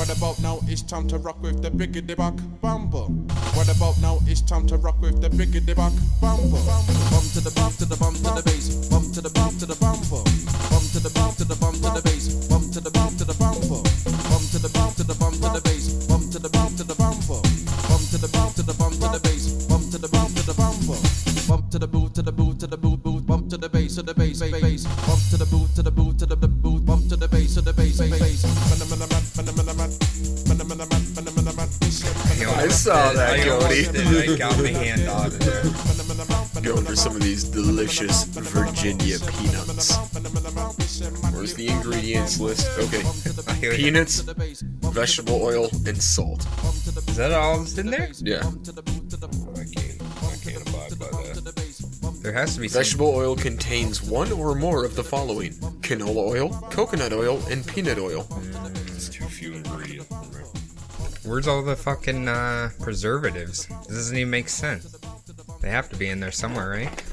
[0.00, 0.60] What about now?
[0.66, 3.04] It's time to rock with the biggity buck bumper.
[3.52, 4.18] What about now?
[4.24, 5.92] It's time to rock with the biggity buck
[6.22, 6.56] bumper.
[7.12, 8.88] Bump to the bump to the bump to the bass.
[8.88, 10.24] Bump to the bump to the bumper.
[10.72, 12.32] Bump to the bump to the bump to the bass.
[12.48, 13.84] Bump to the bump to the bumper.
[14.32, 15.92] Bump to the bump to the bump to the bass.
[16.08, 17.40] Bump to the bump to the bumper.
[17.84, 19.44] Bump to the bump to the bump to the bass.
[19.68, 20.96] Bump to the bump to the bumper.
[21.44, 23.26] Bump to the boot to the boot to the boot boot.
[23.26, 24.88] Bump to the bass to the bass bass.
[25.04, 26.40] Bump to the boot to the boot to the
[32.90, 33.82] saw that, I Cody.
[33.84, 34.30] did.
[34.30, 35.62] I got my hand on it there.
[36.62, 39.96] Going for some of these delicious Virginia peanuts.
[41.32, 42.68] Where's the ingredients list?
[42.78, 43.02] Okay.
[43.76, 46.46] Peanuts, vegetable oil, and salt.
[47.08, 48.10] Is that all that's in there?
[48.18, 48.42] Yeah.
[48.44, 48.52] Oh,
[49.56, 52.20] I can't, I can't abide by that.
[52.22, 52.80] There has to be some.
[52.80, 57.98] Vegetable oil contains one or more of the following canola oil, coconut oil, and peanut
[57.98, 58.26] oil.
[58.28, 58.79] It's too few ingredients.
[61.30, 63.66] Where's all the fucking uh, preservatives?
[63.66, 64.96] This doesn't even make sense.
[65.60, 67.04] They have to be in there somewhere, right?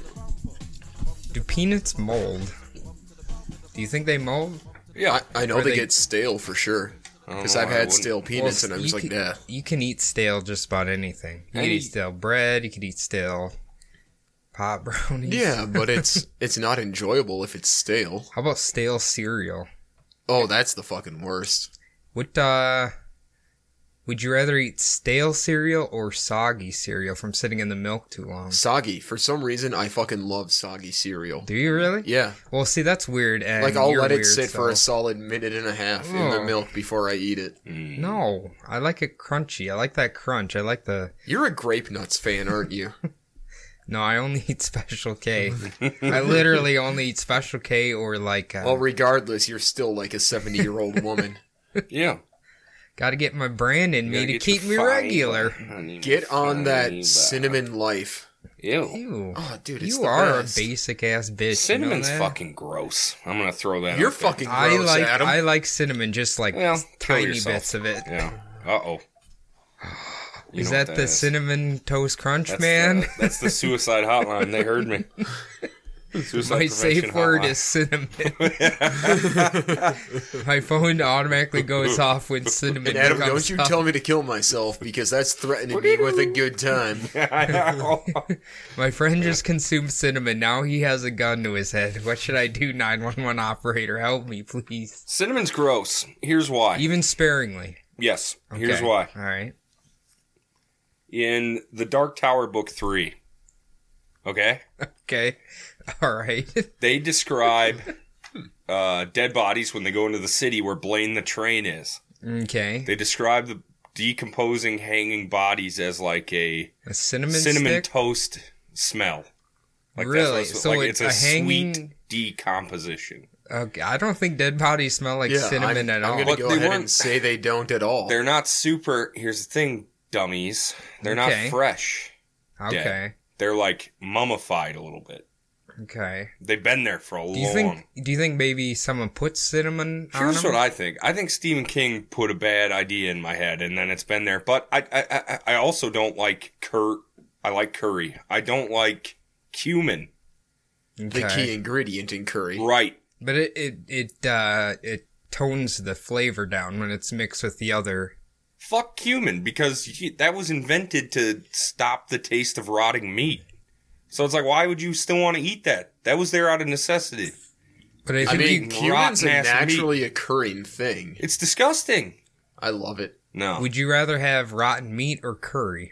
[1.33, 2.51] Do peanuts mold?
[3.75, 4.59] Do you think they mold?
[4.95, 6.93] Yeah, I, I know they, they- get stale for sure.
[7.27, 9.33] Because I've had stale peanuts and I'm you just like, can, nah.
[9.47, 11.43] You can eat stale just about anything.
[11.45, 12.63] You can Any- eat stale bread.
[12.63, 13.53] You can eat stale
[14.51, 15.35] pot brownies.
[15.35, 18.25] Yeah, but it's it's not enjoyable if it's stale.
[18.33, 19.67] How about stale cereal?
[20.27, 21.77] Oh, that's the fucking worst.
[22.13, 22.89] What uh
[24.07, 28.23] would you rather eat stale cereal or soggy cereal from sitting in the milk too
[28.25, 28.51] long?
[28.51, 28.99] Soggy.
[28.99, 31.41] For some reason, I fucking love soggy cereal.
[31.41, 32.03] Do you really?
[32.05, 33.43] Yeah, Well, see, that's weird.
[33.43, 36.15] And like I'll let it weird, sit for a solid minute and a half in
[36.31, 36.43] the Oh.
[36.45, 37.57] milk before I eat it.
[37.65, 39.71] No, I like it crunchy.
[39.71, 40.55] I like that crunch.
[40.55, 41.11] I like the.
[41.25, 42.93] You're a grape nuts fan, aren't you?
[43.89, 45.53] No, I only eat Special K.
[46.01, 48.53] I literally only eat Special K or like.
[48.53, 51.37] Uh, well, regardless, you're still like a 70 year old woman.
[51.89, 52.17] Yeah.
[52.97, 54.89] Got to get my brand in me Gotta keep me fiber.
[54.89, 55.55] regular.
[55.71, 57.03] I Get on that fiber.
[57.03, 58.29] cinnamon life.
[58.59, 58.89] Ew.
[58.93, 59.33] Ew.
[59.37, 60.57] Oh, dude, it's you the are best.
[60.57, 61.39] a basic ass bitch.
[61.41, 62.17] you know Cinnamon's that?
[62.19, 63.15] fucking gross.
[63.25, 63.99] I'm gonna throw that.
[63.99, 64.29] You're out there.
[64.31, 65.27] fucking I like Adam.
[65.27, 68.01] I like cinnamon, just like Well, tiny bits of it.
[68.07, 68.33] Yeah.
[68.65, 68.99] Uh oh.
[70.53, 73.01] Is that, the cinnamon toast crunch, that's man?
[73.01, 74.51] The, that's the suicide hotline.
[74.51, 75.03] They heard me.
[76.23, 77.49] Suicide My prevention safe word hotline.
[77.49, 78.07] is cinnamon.
[80.47, 82.89] My phone automatically goes off when cinnamon.
[82.89, 83.67] and Adam, comes don't you up.
[83.67, 86.99] tell me to kill myself because that's threatening me with a good time.
[88.77, 90.39] My friend just consumed cinnamon.
[90.39, 92.03] Now he has a gun to his head.
[92.05, 93.99] What should I do, 911 operator?
[93.99, 95.03] Help me, please.
[95.05, 96.05] Cinnamon's gross.
[96.21, 96.77] Here's why.
[96.77, 97.77] Even sparingly.
[97.97, 98.35] yes.
[98.53, 99.09] Here's why.
[99.15, 99.53] All right.
[101.09, 103.15] In the Dark Tower book three.
[104.25, 104.59] Okay.
[105.03, 105.37] Okay.
[106.01, 106.47] All right.
[106.79, 107.81] They describe
[108.69, 111.99] uh, dead bodies when they go into the city where Blaine the train is.
[112.25, 112.83] Okay.
[112.85, 113.61] They describe the
[113.93, 117.83] decomposing, hanging bodies as like a A cinnamon, cinnamon stick?
[117.85, 118.39] toast
[118.73, 119.23] smell.
[119.95, 120.43] Like Really?
[120.43, 123.27] That's So like it's it's, a a, hanging- sweet decomposition.
[123.49, 123.81] Okay.
[123.81, 126.49] I don't think dead bodies smell like Yeah, cinnamon I'm, at I'm gonna But go
[126.49, 128.07] they ahead and weren't- say they don't at all.
[128.07, 129.11] They're not super.
[129.15, 130.75] Here's the thing, dummies.
[131.01, 131.43] They're Okay.
[131.45, 132.11] not fresh.
[132.59, 133.13] okay.
[133.37, 135.27] They're like mummified a little bit.
[135.83, 136.29] Okay.
[136.41, 137.53] They've been there for a Do you long.
[137.53, 137.87] think?
[138.05, 140.53] Do you think maybe someone put cinnamon on Here's them?
[140.53, 140.97] what I think.
[141.03, 144.25] I think Stephen King put a bad idea in my head, and then it's been
[144.25, 144.39] there.
[144.39, 146.97] But I, I, I, I also don't like cur.
[147.43, 148.15] I like curry.
[148.29, 149.17] I don't like
[149.51, 150.09] cumin.
[150.97, 152.59] the key ingredient in curry.
[152.59, 152.99] Right.
[153.21, 157.71] But it it it uh it tones the flavor down when it's mixed with the
[157.71, 158.13] other.
[158.57, 159.87] Fuck cumin because
[160.17, 163.43] that was invented to stop the taste of rotting meat.
[164.09, 165.93] So it's like, why would you still want to eat that?
[166.03, 167.31] That was there out of necessity.
[168.05, 169.51] But I I mean, you, cumin's a rotten-ass meat.
[169.75, 171.17] naturally occurring thing.
[171.19, 172.15] It's disgusting.
[172.57, 173.19] I love it.
[173.33, 173.59] No.
[173.61, 175.91] would you rather have rotten meat or curry?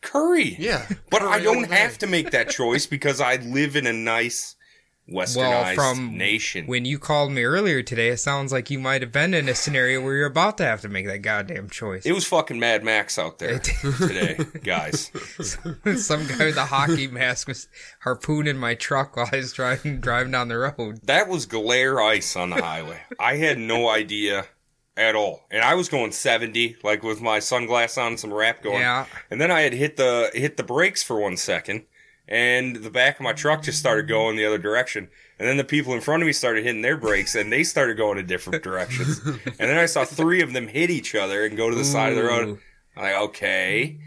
[0.00, 0.56] curry.
[0.58, 3.92] Yeah, But curry I don't have to make that choice because I live in a
[3.92, 4.56] nice
[5.10, 6.66] Well, from nation.
[6.66, 9.54] when you called me earlier today, it sounds like you might have been in a
[9.54, 12.06] scenario where you're about to have to make that goddamn choice.
[12.06, 15.10] It was fucking Mad Max out there today, guys.
[15.96, 17.68] Some guy with a hockey mask was
[18.04, 21.00] harpooning my truck while I was driving driving down the road.
[21.04, 23.00] That was glare ice on the highway.
[23.18, 24.46] I had no idea
[24.96, 25.46] at all.
[25.50, 28.80] And I was going 70, like with my sunglass on, some rap going.
[28.80, 29.06] Yeah.
[29.30, 31.86] And then I had hit the hit the brakes for one second,
[32.30, 35.08] and the back of my truck just started going the other direction.
[35.38, 37.96] And then the people in front of me started hitting their brakes, and they started
[37.96, 39.18] going in different directions.
[39.26, 42.10] and then I saw three of them hit each other and go to the side
[42.10, 42.58] of the road.
[42.96, 43.98] I'm like, okay.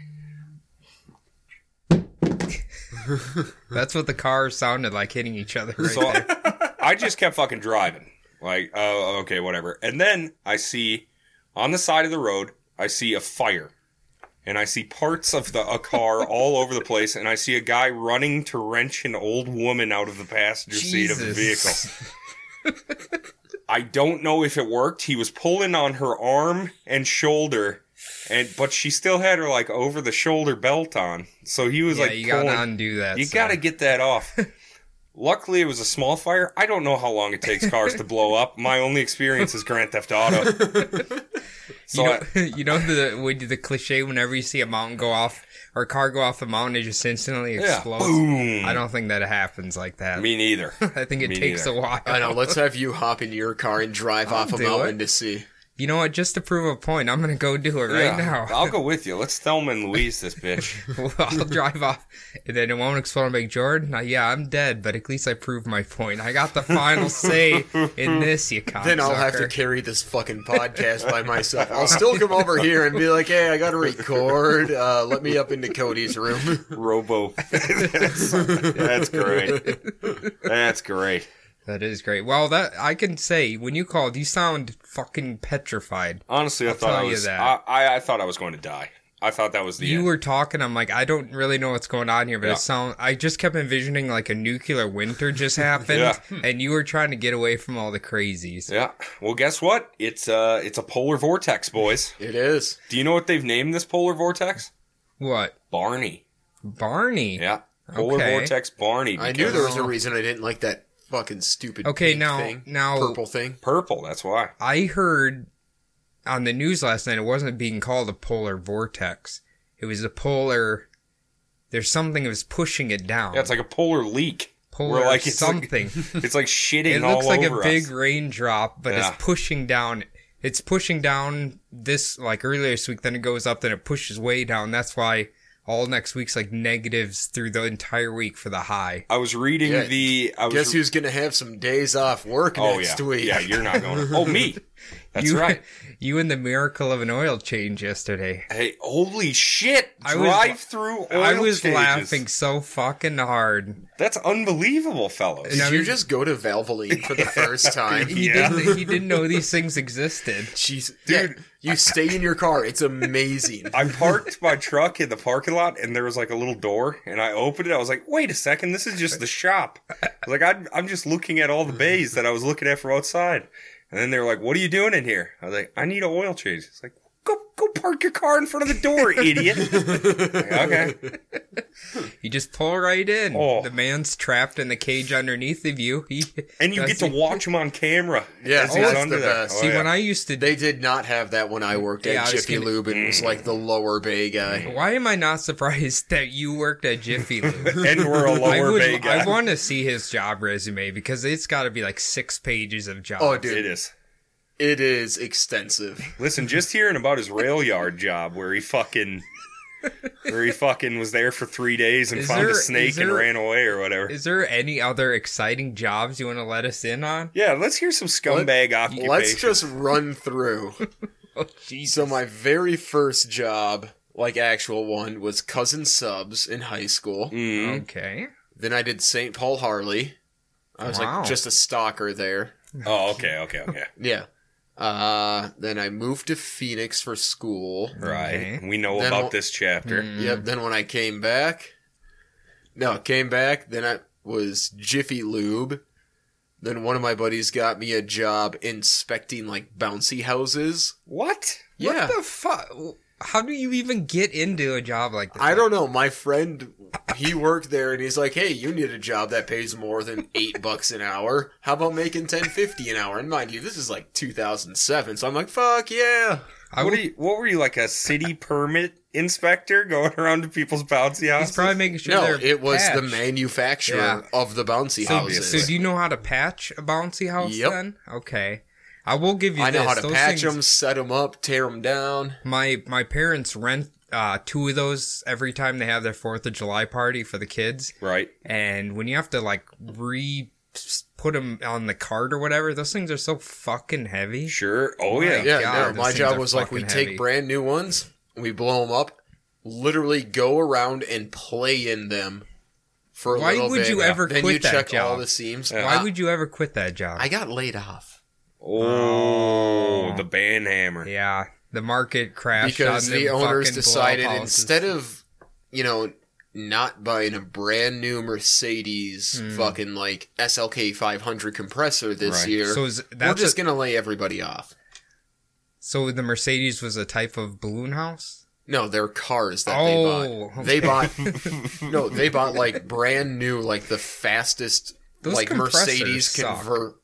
[3.70, 6.74] That's what the cars sounded like hitting each other right So there.
[6.80, 8.10] I just kept fucking driving.
[8.40, 9.78] Like, oh, okay, whatever.
[9.82, 11.08] And then I see
[11.56, 13.70] On the side of the road, I see a fire.
[14.46, 17.56] And I see parts of the a car all over the place, and I see
[17.56, 21.32] a guy running to wrench an old woman out of the passenger seat of the
[21.32, 21.70] vehicle.
[23.68, 25.02] I don't know if it worked.
[25.02, 27.82] He was pulling on her arm and shoulder,
[28.28, 31.26] and but she still had her like over the shoulder belt on.
[31.44, 33.16] So he was Yeah, like, you pulling, gotta undo that.
[33.18, 33.34] you stuff.
[33.34, 34.38] got to get that off.
[35.16, 36.52] Luckily, it was a small fire.
[36.56, 38.58] I don't know how long it takes cars to blow up.
[38.58, 41.20] My only experience is Grand Theft Auto.
[41.86, 44.96] So you know, I- you know the when the cliche whenever you see a mountain
[44.96, 45.44] go off
[45.74, 47.76] or a car go off a mountain, it just instantly Yeah.
[47.76, 48.04] explodes.
[48.06, 48.64] Boom.
[48.64, 50.20] I don't think that happens like that.
[50.20, 50.72] me neither.
[50.80, 51.78] I think it me takes neither.
[51.78, 52.00] a while.
[52.06, 52.32] I know.
[52.32, 54.98] Let's have you hop into your car and drive off a do mountain it.
[55.00, 55.44] to see.
[55.76, 56.12] You know what?
[56.12, 58.46] Just to prove a point, I'm gonna go do it right Yeah, now.
[58.50, 59.16] I'll go with you.
[59.16, 60.86] Let's Thelma and Louise this bitch.
[60.96, 62.06] Well, I'll drive off,
[62.46, 63.24] and then it won't explode.
[63.24, 63.92] and make Jordan.
[63.92, 66.20] uh, yeah, I'm dead, but at least I proved my point.
[66.20, 67.64] I got the final say
[67.96, 68.52] in this.
[68.52, 68.84] You cocksucker.
[68.84, 71.68] Then I'll have to carry this fucking podcast by myself.
[71.72, 74.70] I'll still come over here and be like, "Hey, I got to record.
[74.70, 77.34] Uh, let me up into Cody's room." Robo.
[77.50, 80.40] that's, that's great.
[80.44, 81.26] That's great.
[81.66, 82.22] That is great.
[82.26, 86.22] Well, that I can say when you called, you sound fucking petrified.
[86.28, 87.24] Honestly, I I'll thought I tell you was.
[87.24, 87.40] that.
[87.40, 88.90] I, I, I thought I was going to die.
[89.22, 90.06] I thought that was the you end.
[90.06, 90.60] were talking.
[90.60, 92.52] I'm like, I don't really know what's going on here, but Yeah.
[92.54, 92.96] it sound.
[92.98, 96.18] I just kept envisioning like a nuclear winter just happened, Yeah.
[96.42, 98.70] and you were trying to get away from all the crazies.
[98.70, 98.90] Yeah.
[99.22, 99.90] Well, guess what?
[99.98, 102.12] It's uh, it's a polar vortex, boys.
[102.18, 102.76] It is.
[102.90, 104.72] Do you know what they've named this polar vortex?
[105.16, 106.26] What, Barney.
[106.62, 107.38] Barney?
[107.38, 107.60] Yeah.
[107.94, 108.30] Polar Okay.
[108.32, 109.18] vortex Barney.
[109.18, 111.86] I knew there was a reason I didn't like that fucking stupid.
[111.86, 113.56] Okay, pink now- thing, now- purple thing.
[113.60, 114.02] purple.
[114.02, 114.50] That's why.
[114.60, 115.46] I heard
[116.26, 119.40] on the news last night it wasn't being called a polar vortex.
[119.78, 120.88] It was a polar.
[121.70, 123.34] There's something that was pushing it down.
[123.34, 124.54] Yeah, it's like a polar leak.
[124.70, 125.90] polar Where, like, it's like- something.
[126.24, 129.08] It's like shitting it all looks like a over big raindrop, but Yeah.
[129.12, 130.04] it's pushing down.
[130.42, 133.02] It's pushing down this like earlier this week.
[133.02, 133.60] Then it goes up.
[133.60, 134.70] Then it pushes way down.
[134.72, 135.28] That's why
[135.66, 139.06] all next week's like negatives through the entire week for the high.
[139.08, 139.84] I was reading Yeah.
[139.84, 140.34] the.
[140.36, 143.24] I was Guess who's gonna have some days off work Oh next yeah, week?
[143.24, 143.38] yeah.
[143.40, 144.06] You're not going.
[144.08, 144.14] To.
[144.16, 144.56] Oh me.
[145.14, 145.62] That's you, right.
[146.00, 148.44] You and the miracle of an oil change yesterday.
[148.50, 149.96] Hey, holy shit!
[150.02, 151.02] I was- Drive through.
[151.04, 151.74] Oil I was changes.
[151.76, 153.86] laughing so fucking hard.
[153.96, 155.48] That's unbelievable, fellows.
[155.50, 158.08] Did Now you you- just go to Valvoline for the first time?
[158.08, 158.50] He Yeah.
[158.50, 158.76] didn't.
[158.76, 160.34] He didn't know these things existed.
[160.54, 162.64] Jeez, dude, you stay in your car.
[162.66, 163.66] It's amazing.
[163.72, 166.98] I parked my truck in the parking lot, and there was like a little door,
[167.06, 167.72] and I opened it.
[167.72, 170.66] I was like, "Wait a second, this is just the shop." I was like, I'm,
[170.74, 173.48] "I'm just looking at all the bays that I was looking at from outside."
[173.94, 175.84] And then they were like, "What are you doing in here?" I was like, "I
[175.84, 176.94] need an oil change." It's like,
[177.24, 180.94] "Go, go park your car in front of the door, idiot." Like, okay.
[182.22, 183.34] You just pull right in.
[183.36, 183.62] Oh.
[183.62, 186.06] The man's trapped in the cage underneath of you.
[186.08, 186.24] He,
[186.60, 188.24] And you get to he- watch him on camera.
[188.44, 189.34] Yeah, as oh, he's that's under the there.
[189.34, 189.56] best.
[189.56, 189.76] Oh, See, yeah.
[189.78, 192.42] when I used to, They did not have that when I worked Yeah, at was
[192.44, 194.64] Jiffy gonna- Lube and was like the lower bay guy.
[194.66, 194.74] Mm.
[194.74, 197.66] why am I not surprised that you worked at Jiffy Lube?
[197.86, 198.80] and we're a I lower would.
[198.80, 199.22] bay guy.
[199.22, 202.86] I want to see his job resume because it's got to be like six pages
[202.86, 203.24] of oh, jobs.
[203.24, 203.92] Oh, dude, it is.
[204.58, 206.00] It is extensive.
[206.18, 209.22] Listen, just hearing about his rail yard job where he fucking
[210.22, 212.98] where he fucking was there for three days and Is found there- a snake is
[212.98, 214.08] and ran away or whatever.
[214.10, 217.30] Is there any other exciting jobs you want to let us in on?
[217.34, 219.08] yeah, let's hear some scumbag occupation.
[219.10, 220.74] Let's just run through.
[221.36, 221.94] Oh, Jesus.
[221.96, 227.28] So my very first job, like actual one, was cousin subs in high school.
[227.30, 227.82] Mm.
[227.82, 228.28] Okay.
[228.54, 229.34] Then I did St.
[229.34, 230.14] Paul Harley.
[230.78, 231.18] I was Wow.
[231.18, 232.52] like just a stalker there.
[232.86, 233.82] Oh, okay, okay, okay.
[234.00, 234.26] Yeah.
[234.76, 237.90] Uh, then I moved to Phoenix for school.
[237.98, 238.34] Right.
[238.58, 238.68] Okay.
[238.68, 240.02] We know Then about we'll- this chapter.
[240.02, 240.44] Yep.
[240.44, 241.74] Then when I came back,
[242.74, 243.70] no, came back.
[243.70, 245.80] Then I was Jiffy Lube.
[246.60, 250.94] Then one of my buddies got me a job inspecting like bouncy houses.
[251.04, 251.58] What?
[251.76, 252.06] Yeah.
[252.08, 252.70] What the fuck?
[253.24, 255.42] How do you even get into a job like that?
[255.42, 255.86] I don't know.
[255.88, 256.72] My friend,
[257.16, 260.28] he worked there, and he's like, "Hey, you need a job that pays more than
[260.34, 261.50] eight bucks an hour.
[261.62, 264.76] How about making ten fifty an hour?" And mind you, this is like two thousand
[264.76, 265.16] seven.
[265.16, 266.40] So I'm like, "Fuck yeah!"
[266.72, 270.42] I what, would, are you, what were you like a city permit inspector going around
[270.42, 271.50] to people's bouncy houses?
[271.50, 274.20] He's probably making sure No, they're it was the manufacturer Yeah.
[274.32, 275.50] of the bouncy So, houses.
[275.50, 277.70] so do you know how to patch a bouncy house Yep.
[277.70, 277.96] then?
[278.12, 278.62] Okay.
[279.06, 279.88] I will give you I know this.
[279.88, 282.34] how to Those patch things- them, set them up, tear them down.
[282.44, 286.52] My my parents rent uh, two of those every time they have their Fourth of
[286.52, 288.28] July party for the kids, right.
[288.44, 290.50] and when you have to like re
[291.16, 294.46] put them on the cart or whatever, those things are so fucking heavy.
[294.48, 294.94] Sure.
[295.00, 295.42] Oh My yeah.
[295.42, 298.82] Yeah, God, no, my job was like we fucking take brand new ones, we blow
[298.86, 299.12] them up,
[299.64, 302.44] literally go around and play in them
[303.12, 303.88] for a Why little would bit.
[303.90, 305.72] you ever quit you that check all the seams.
[305.72, 307.18] Why Uh, would you ever quit that job?
[307.20, 308.13] I got laid off?
[308.66, 310.16] Oh, Oh.
[310.16, 311.06] the band hammer.
[311.08, 315.24] Yeah, the market crashed because the owners decided instead of
[315.70, 316.12] you know
[316.56, 319.56] not buying a brand new Mercedes Hmm.
[319.56, 322.48] fucking like SLK 500 compressor this Right.
[322.48, 324.72] year, So is we're just a- gonna lay everybody off.
[325.80, 328.46] so the Mercedes was a type of balloon house.
[328.66, 331.10] No, they're cars that Oh, they bought.
[331.16, 336.30] They bought no, they bought like brand new, like the fastest, Those like compressors Mercedes
[336.30, 336.56] suck.
[336.58, 336.94] convert.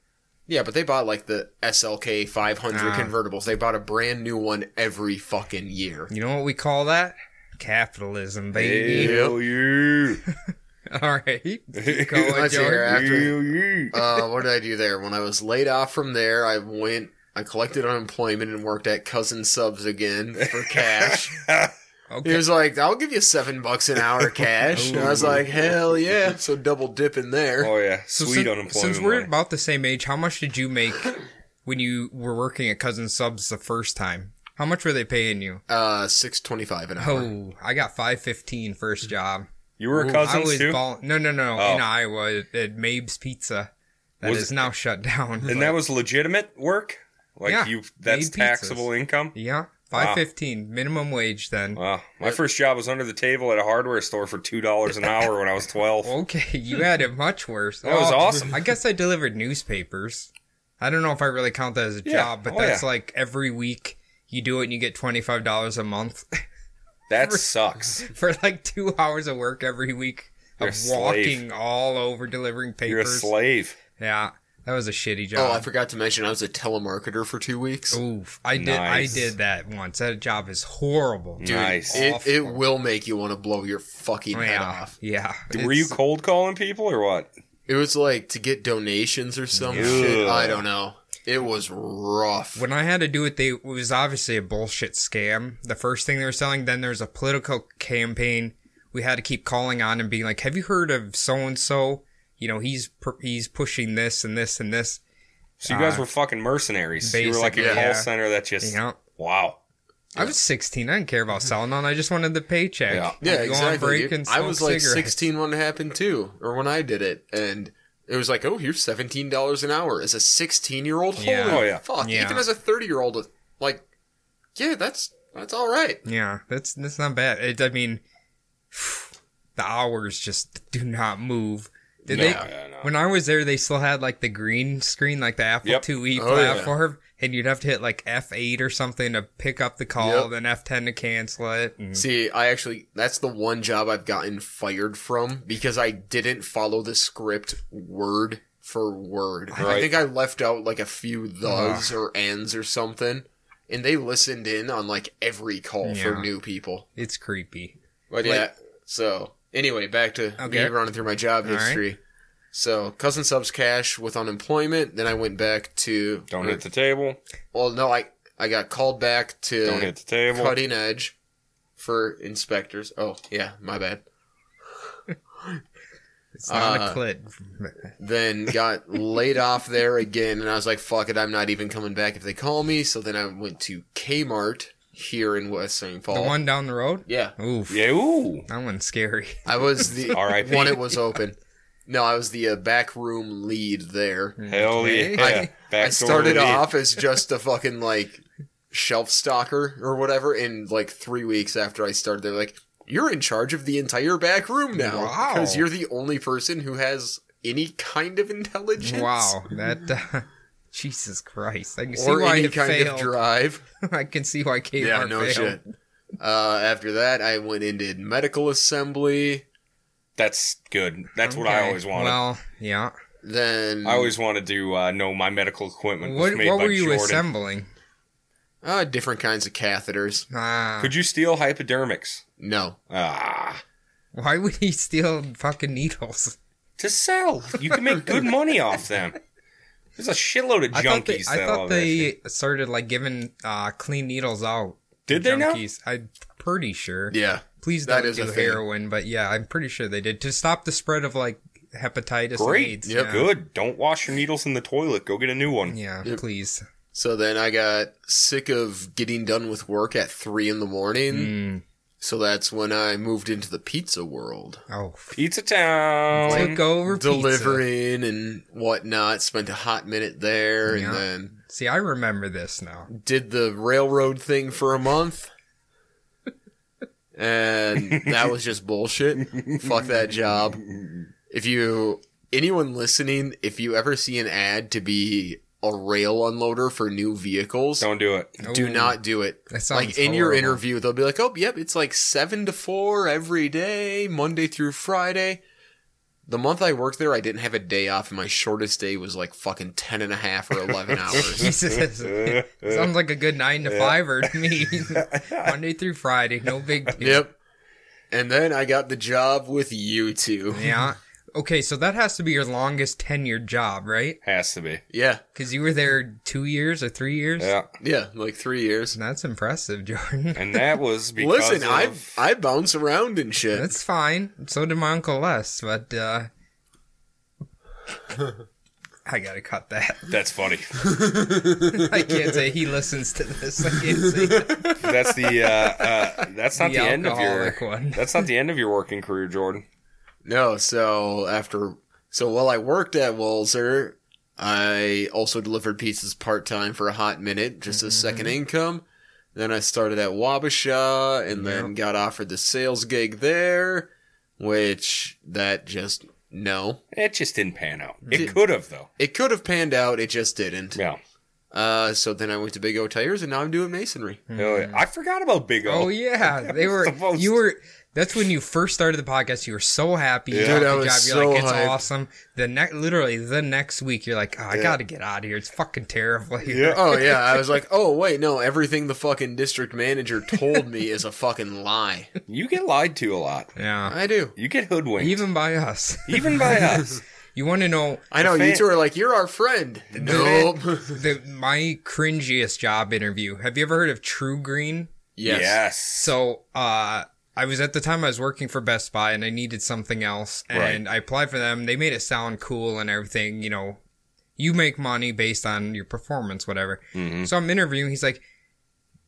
[0.50, 2.98] Yeah, but they bought like the SLK 500 Ah.
[2.98, 3.44] convertibles.
[3.44, 6.08] They bought a brand new one every fucking year.
[6.10, 7.14] You know what we call that?
[7.60, 9.14] Capitalism, baby.
[9.14, 10.16] Hell yeah.
[11.02, 11.72] All right, Keep
[12.08, 12.94] going, Let's hear Jordan.
[12.94, 13.90] After- Hell yeah.
[14.24, 14.98] Uh, what did I do there?
[14.98, 19.04] When I was laid off from there, I went, I collected unemployment and worked at
[19.04, 21.30] Cousin Subs again for cash.
[22.10, 22.36] He Okay.
[22.36, 25.96] was like, "I'll give you seven bucks an hour cash." And I was like, "Hell
[25.96, 27.64] yeah!" So double dip in there.
[27.64, 28.72] oh yeah, So sweet since, unemployment.
[28.72, 29.24] since we're money.
[29.26, 30.94] about the same age, how much did you make
[31.64, 34.32] when you were working at Cousin Subs the first time?
[34.56, 35.60] How much were they paying you?
[35.68, 37.20] Uh, six twenty five an hour.
[37.20, 39.46] Oh, I got five fifteen first job.
[39.78, 41.74] you were a cousin was too, ball- no, no, no, Oh.
[41.76, 43.70] in Iowa at Mabe's Pizza.
[44.20, 45.48] That is Was it- now shut down.
[45.48, 46.98] and that was legitimate work.
[47.38, 49.32] Like Yeah, you, that's taxable income.
[49.34, 51.74] yeah, five fifteen minimum wage then.
[51.74, 54.96] Wow, my first job was under the table at a hardware store for two dollars
[54.96, 56.06] an hour when I was twelve.
[56.20, 57.82] Okay, you had it much worse.
[57.82, 58.54] That was Oh, awesome.
[58.54, 60.32] I guess I delivered newspapers.
[60.80, 62.12] I don't know if I really count that as a Yeah.
[62.12, 62.88] job, but Oh, that's yeah.
[62.88, 66.24] like every week you do it and you get twenty five dollars a month
[67.10, 68.02] That sucks.
[68.14, 70.30] for like two hours of work every week
[70.60, 72.90] You're of walking all over delivering papers.
[72.90, 73.76] You're a slave.
[74.00, 74.30] Yeah,
[74.70, 75.50] that was a shitty job.
[75.50, 77.96] Oh, I forgot to mention I was a telemarketer for two weeks.
[77.98, 78.66] Oof, I did.
[78.66, 79.16] Nice.
[79.16, 79.98] I did that once.
[79.98, 81.38] That job is horrible.
[81.38, 81.96] Dude, Nice.
[81.96, 84.98] it, it will make you want to blow your fucking head yeah, off.
[85.00, 85.34] yeah.
[85.64, 87.32] Were you cold calling people or what?
[87.66, 89.84] It was like to get donations or some Ugh.
[89.84, 90.28] shit.
[90.28, 90.94] I don't know.
[91.26, 92.60] It was rough.
[92.60, 95.56] When I had to do it, they it was obviously a bullshit scam.
[95.64, 98.54] The first thing they were selling, then there's a political campaign.
[98.92, 101.58] We had to keep calling on and being like, "Have you heard of so and
[101.58, 102.02] so?
[102.40, 104.98] You know, he's he's pushing this and this and this."
[105.58, 107.14] So you guys Uh, were fucking mercenaries.
[107.14, 109.58] You were like a basically, call center that just You know, wow.
[110.16, 110.88] I was 16.
[110.90, 111.84] I didn't care about selling on.
[111.84, 112.94] I just wanted the paycheck.
[112.94, 113.12] Yeah.
[113.22, 113.78] yeah, I'd exactly.
[113.86, 114.12] break dude.
[114.14, 114.94] and I was like cigarettes.
[115.12, 117.70] 16 when it happened too, or when I did it, and
[118.08, 121.18] it was like, oh, here's $17 an hour as a 16 year old.
[121.20, 121.44] Yeah.
[121.50, 121.78] Holy Oh, yeah.
[121.78, 122.08] fuck!
[122.08, 122.24] Yeah.
[122.24, 123.28] Even as a 30 year old,
[123.60, 123.86] like,
[124.56, 126.00] yeah, that's that's all right.
[126.04, 127.38] Yeah, that's that's not bad.
[127.38, 128.00] It, I mean,
[129.56, 131.70] the hours just do not move.
[132.10, 132.30] Did No, they?
[132.30, 132.76] yeah, no.
[132.82, 135.82] When I was there, they still had like the green screen, like the Apple Yep.
[135.82, 136.52] IIe Oh, yeah.
[136.54, 140.22] platform, and you'd have to hit like F8 or something to pick up the call,
[140.22, 140.30] Yep.
[140.30, 141.76] then F10 to cancel it.
[141.78, 146.42] and- See, I actually that's the one job I've gotten fired from because I didn't
[146.42, 149.50] follow the script word for word.
[149.56, 153.24] I think I left out like a few thes or ands or something,
[153.68, 156.88] and they listened in on like every call for new people.
[156.96, 157.78] It's creepy.
[158.10, 158.52] But yeah,
[158.84, 160.64] so anyway, back to Okay.
[160.64, 161.60] me running through my job All right.
[161.60, 161.98] history.
[162.52, 164.96] So cousin subs cash with unemployment.
[164.96, 167.16] Then I went back to Don't hit the table.
[167.52, 168.06] Well, no, I
[168.38, 170.42] I got called back to Don't hit the table.
[170.42, 171.16] cutting edge
[171.76, 172.92] for inspectors.
[172.98, 174.02] Oh yeah, my bad.
[176.32, 177.94] It's not Uh, a clit.
[177.98, 181.68] Then got laid off there again, and I was like, "Fuck it, I'm not even
[181.68, 184.68] coming back if they call me." So then I went to Kmart
[185.00, 186.02] here in West St.
[186.02, 186.14] Paul.
[186.16, 187.04] The one down the road.
[187.08, 188.42] yeah, Oof, Yeah, ooh.
[188.48, 189.26] that one's scary.
[189.46, 190.54] I was the R.I.P..
[190.54, 190.66] one.
[190.66, 191.34] It was open.
[191.86, 194.36] No, I was the uh, back room lead there.
[194.50, 195.16] Hell Okay.
[195.16, 195.24] yeah.
[195.24, 196.44] I- Back I started lead.
[196.44, 198.20] off as just a fucking like
[198.72, 202.56] shelf stalker or whatever, and like three weeks after I started, they're like,
[202.88, 205.30] "You're in charge of the entire back room now Wow.
[205.34, 209.90] because you're the only person who has any kind of intelligence, Wow, that.
[210.12, 210.20] Uh,
[210.72, 211.78] Jesus Christ!
[211.78, 212.94] I can see or why any it kind failed.
[213.00, 213.62] of drive."
[213.92, 215.34] I can see why Kmart yeah, no failed.
[215.34, 215.62] shit.
[216.20, 219.44] Uh, after that, I went and did medical assembly.
[220.16, 221.04] That's good.
[221.16, 222.04] That's what I always wanted.
[222.04, 222.90] Well, yeah.
[223.22, 226.64] Then I always wanted to uh, know my medical equipment was What, made what by
[226.64, 227.04] were you Jordan.
[227.04, 227.66] assembling?
[228.62, 230.26] uh, different kinds of catheters.
[230.34, 232.22] Ah, Could you steal hypodermics?
[232.38, 233.62] No, Ah,
[234.12, 236.38] why would he steal fucking needles?
[236.78, 237.42] to sell.
[237.60, 239.12] You can make good money off them.
[240.04, 242.22] There's a shitload of I thought they, junkies I thought love that shit.
[242.24, 244.76] they started like giving uh, clean needles out.
[245.06, 245.54] Did they now?
[245.86, 247.10] I'm pretty sure.
[247.14, 248.44] yeah, Please that don't is a do thing.
[248.44, 251.40] heroin, but yeah, I'm pretty sure they did to stop the spread of like
[251.76, 252.38] hepatitis.
[252.38, 252.64] Great.
[252.64, 252.92] And AIDS.
[252.92, 253.06] Yep.
[253.06, 253.12] yeah.
[253.12, 253.54] Good.
[253.54, 255.04] Don't wash your needles in the toilet.
[255.04, 255.76] Go get a new one.
[255.76, 256.18] Yeah, Yep.
[256.18, 256.62] please.
[256.92, 261.14] So then I got sick of getting done with work at three in the morning.
[261.14, 261.62] Mm.
[262.02, 264.60] So that's when I moved into the pizza world.
[264.70, 266.30] Oh, Pizza Town.
[266.30, 267.10] took over pizza.
[267.10, 269.20] Delivering and whatnot.
[269.22, 270.86] Spent a hot minute there Yeah.
[270.86, 272.86] and then See, I remember this now.
[273.04, 275.30] did the railroad thing for a month.
[277.16, 279.28] And that was just bullshit.
[279.60, 280.56] Fuck that job.
[281.30, 282.00] If you
[282.32, 287.14] anyone listening, if you ever see an ad to be a rail unloader for new
[287.16, 288.30] vehicles, Don't do it.
[288.54, 289.44] do Ooh, not do it.
[289.50, 292.52] That sounds Like in your interview, they'll be like, "Oh, yep, it's like 7 to
[292.52, 295.42] 4 every day, Monday through Friday."
[296.26, 298.96] The month I worked there, I didn't have a day off, and my shortest day
[298.96, 301.38] was like fucking 10 and a half or 11 hours.
[301.38, 301.98] Jesus.
[302.74, 304.64] Sounds like a good nine to fiver to me.
[305.30, 307.08] Monday through Friday, no big deal.
[307.08, 307.36] Yep.
[308.12, 310.54] And then I got the job with you two.
[310.60, 310.94] Yeah.
[311.34, 314.18] Okay, so that has to be your longest tenured job, right?
[314.22, 314.78] Has to be.
[314.92, 315.18] Yeah.
[315.32, 317.42] Because you were there two years or three years.
[317.42, 317.62] Yeah.
[317.82, 318.94] Yeah, like three years.
[318.94, 320.36] That's impressive, Jordan.
[320.36, 323.58] And that was because Listen, I of, I bounce around and shit.
[323.60, 324.32] That's fine.
[324.46, 326.24] So did my uncle Les, but uh
[329.06, 329.96] I gotta cut that.
[330.10, 330.58] that's funny.
[331.92, 333.64] I can't say he listens to this.
[333.64, 334.78] I can't say that.
[334.82, 337.90] That's the uh, uh, that's not The the, end of your alcoholic one.
[337.90, 339.64] that's not the end of your working career, Jordan.
[340.30, 341.74] No, so after
[342.08, 343.94] so while I worked at Walzer,
[344.38, 348.82] I also delivered pizzas part time for a hot minute, just a second income.
[349.34, 353.90] Then I started at Wabasha and then got offered the sales gig there,
[354.38, 356.82] which that just no.
[356.92, 357.96] It just didn't pan out.
[358.08, 358.90] It could have though.
[359.00, 360.76] It could have panned out, it just didn't.
[360.76, 360.98] Yeah.
[361.52, 364.20] Uh, so then I went to Big O Tires and now I'm doing masonry.
[364.28, 364.72] Hell yeah.
[364.72, 365.70] I forgot about Big O.
[365.70, 366.84] Oh yeah, they were.
[366.84, 367.54] Supposed You were.
[367.92, 369.48] That's when you first started the podcast.
[369.48, 370.30] You were so happy.
[370.32, 371.16] You Dude, got I the was job.
[371.16, 371.68] You're so like, it's hyped.
[371.68, 372.08] awesome.
[372.36, 374.62] The next, literally the next week, you're like, oh, I Yeah.
[374.62, 375.36] got to get out of here.
[375.36, 376.68] It's fucking terrible here.
[376.68, 376.74] Yeah.
[376.78, 380.88] Oh yeah, I was like, oh wait, no, everything the fucking district manager told me
[380.88, 382.08] is a fucking lie.
[382.28, 383.50] You get lied to a lot.
[383.58, 383.90] Yeah.
[383.92, 384.32] I do.
[384.36, 385.08] You get hoodwinked.
[385.10, 385.98] Even by us.
[386.08, 387.02] even by us.
[387.34, 389.82] You want to know I know The you two are like, you're our friend.
[389.94, 390.60] Nope.
[390.62, 393.36] the my cringiest job interview?
[393.36, 394.88] Have you ever heard of TruGreen?
[395.16, 395.40] yes.
[395.40, 395.76] Yes.
[395.76, 397.04] So, uh,
[397.36, 400.02] I was at the time I was working for Best Buy and I needed something
[400.02, 401.66] else and I applied for them.
[401.66, 403.78] They made it sound cool and everything, you know,
[404.36, 406.80] you make money based on your performance, whatever.
[407.26, 407.90] So I'm interviewing.
[407.90, 408.20] He's like,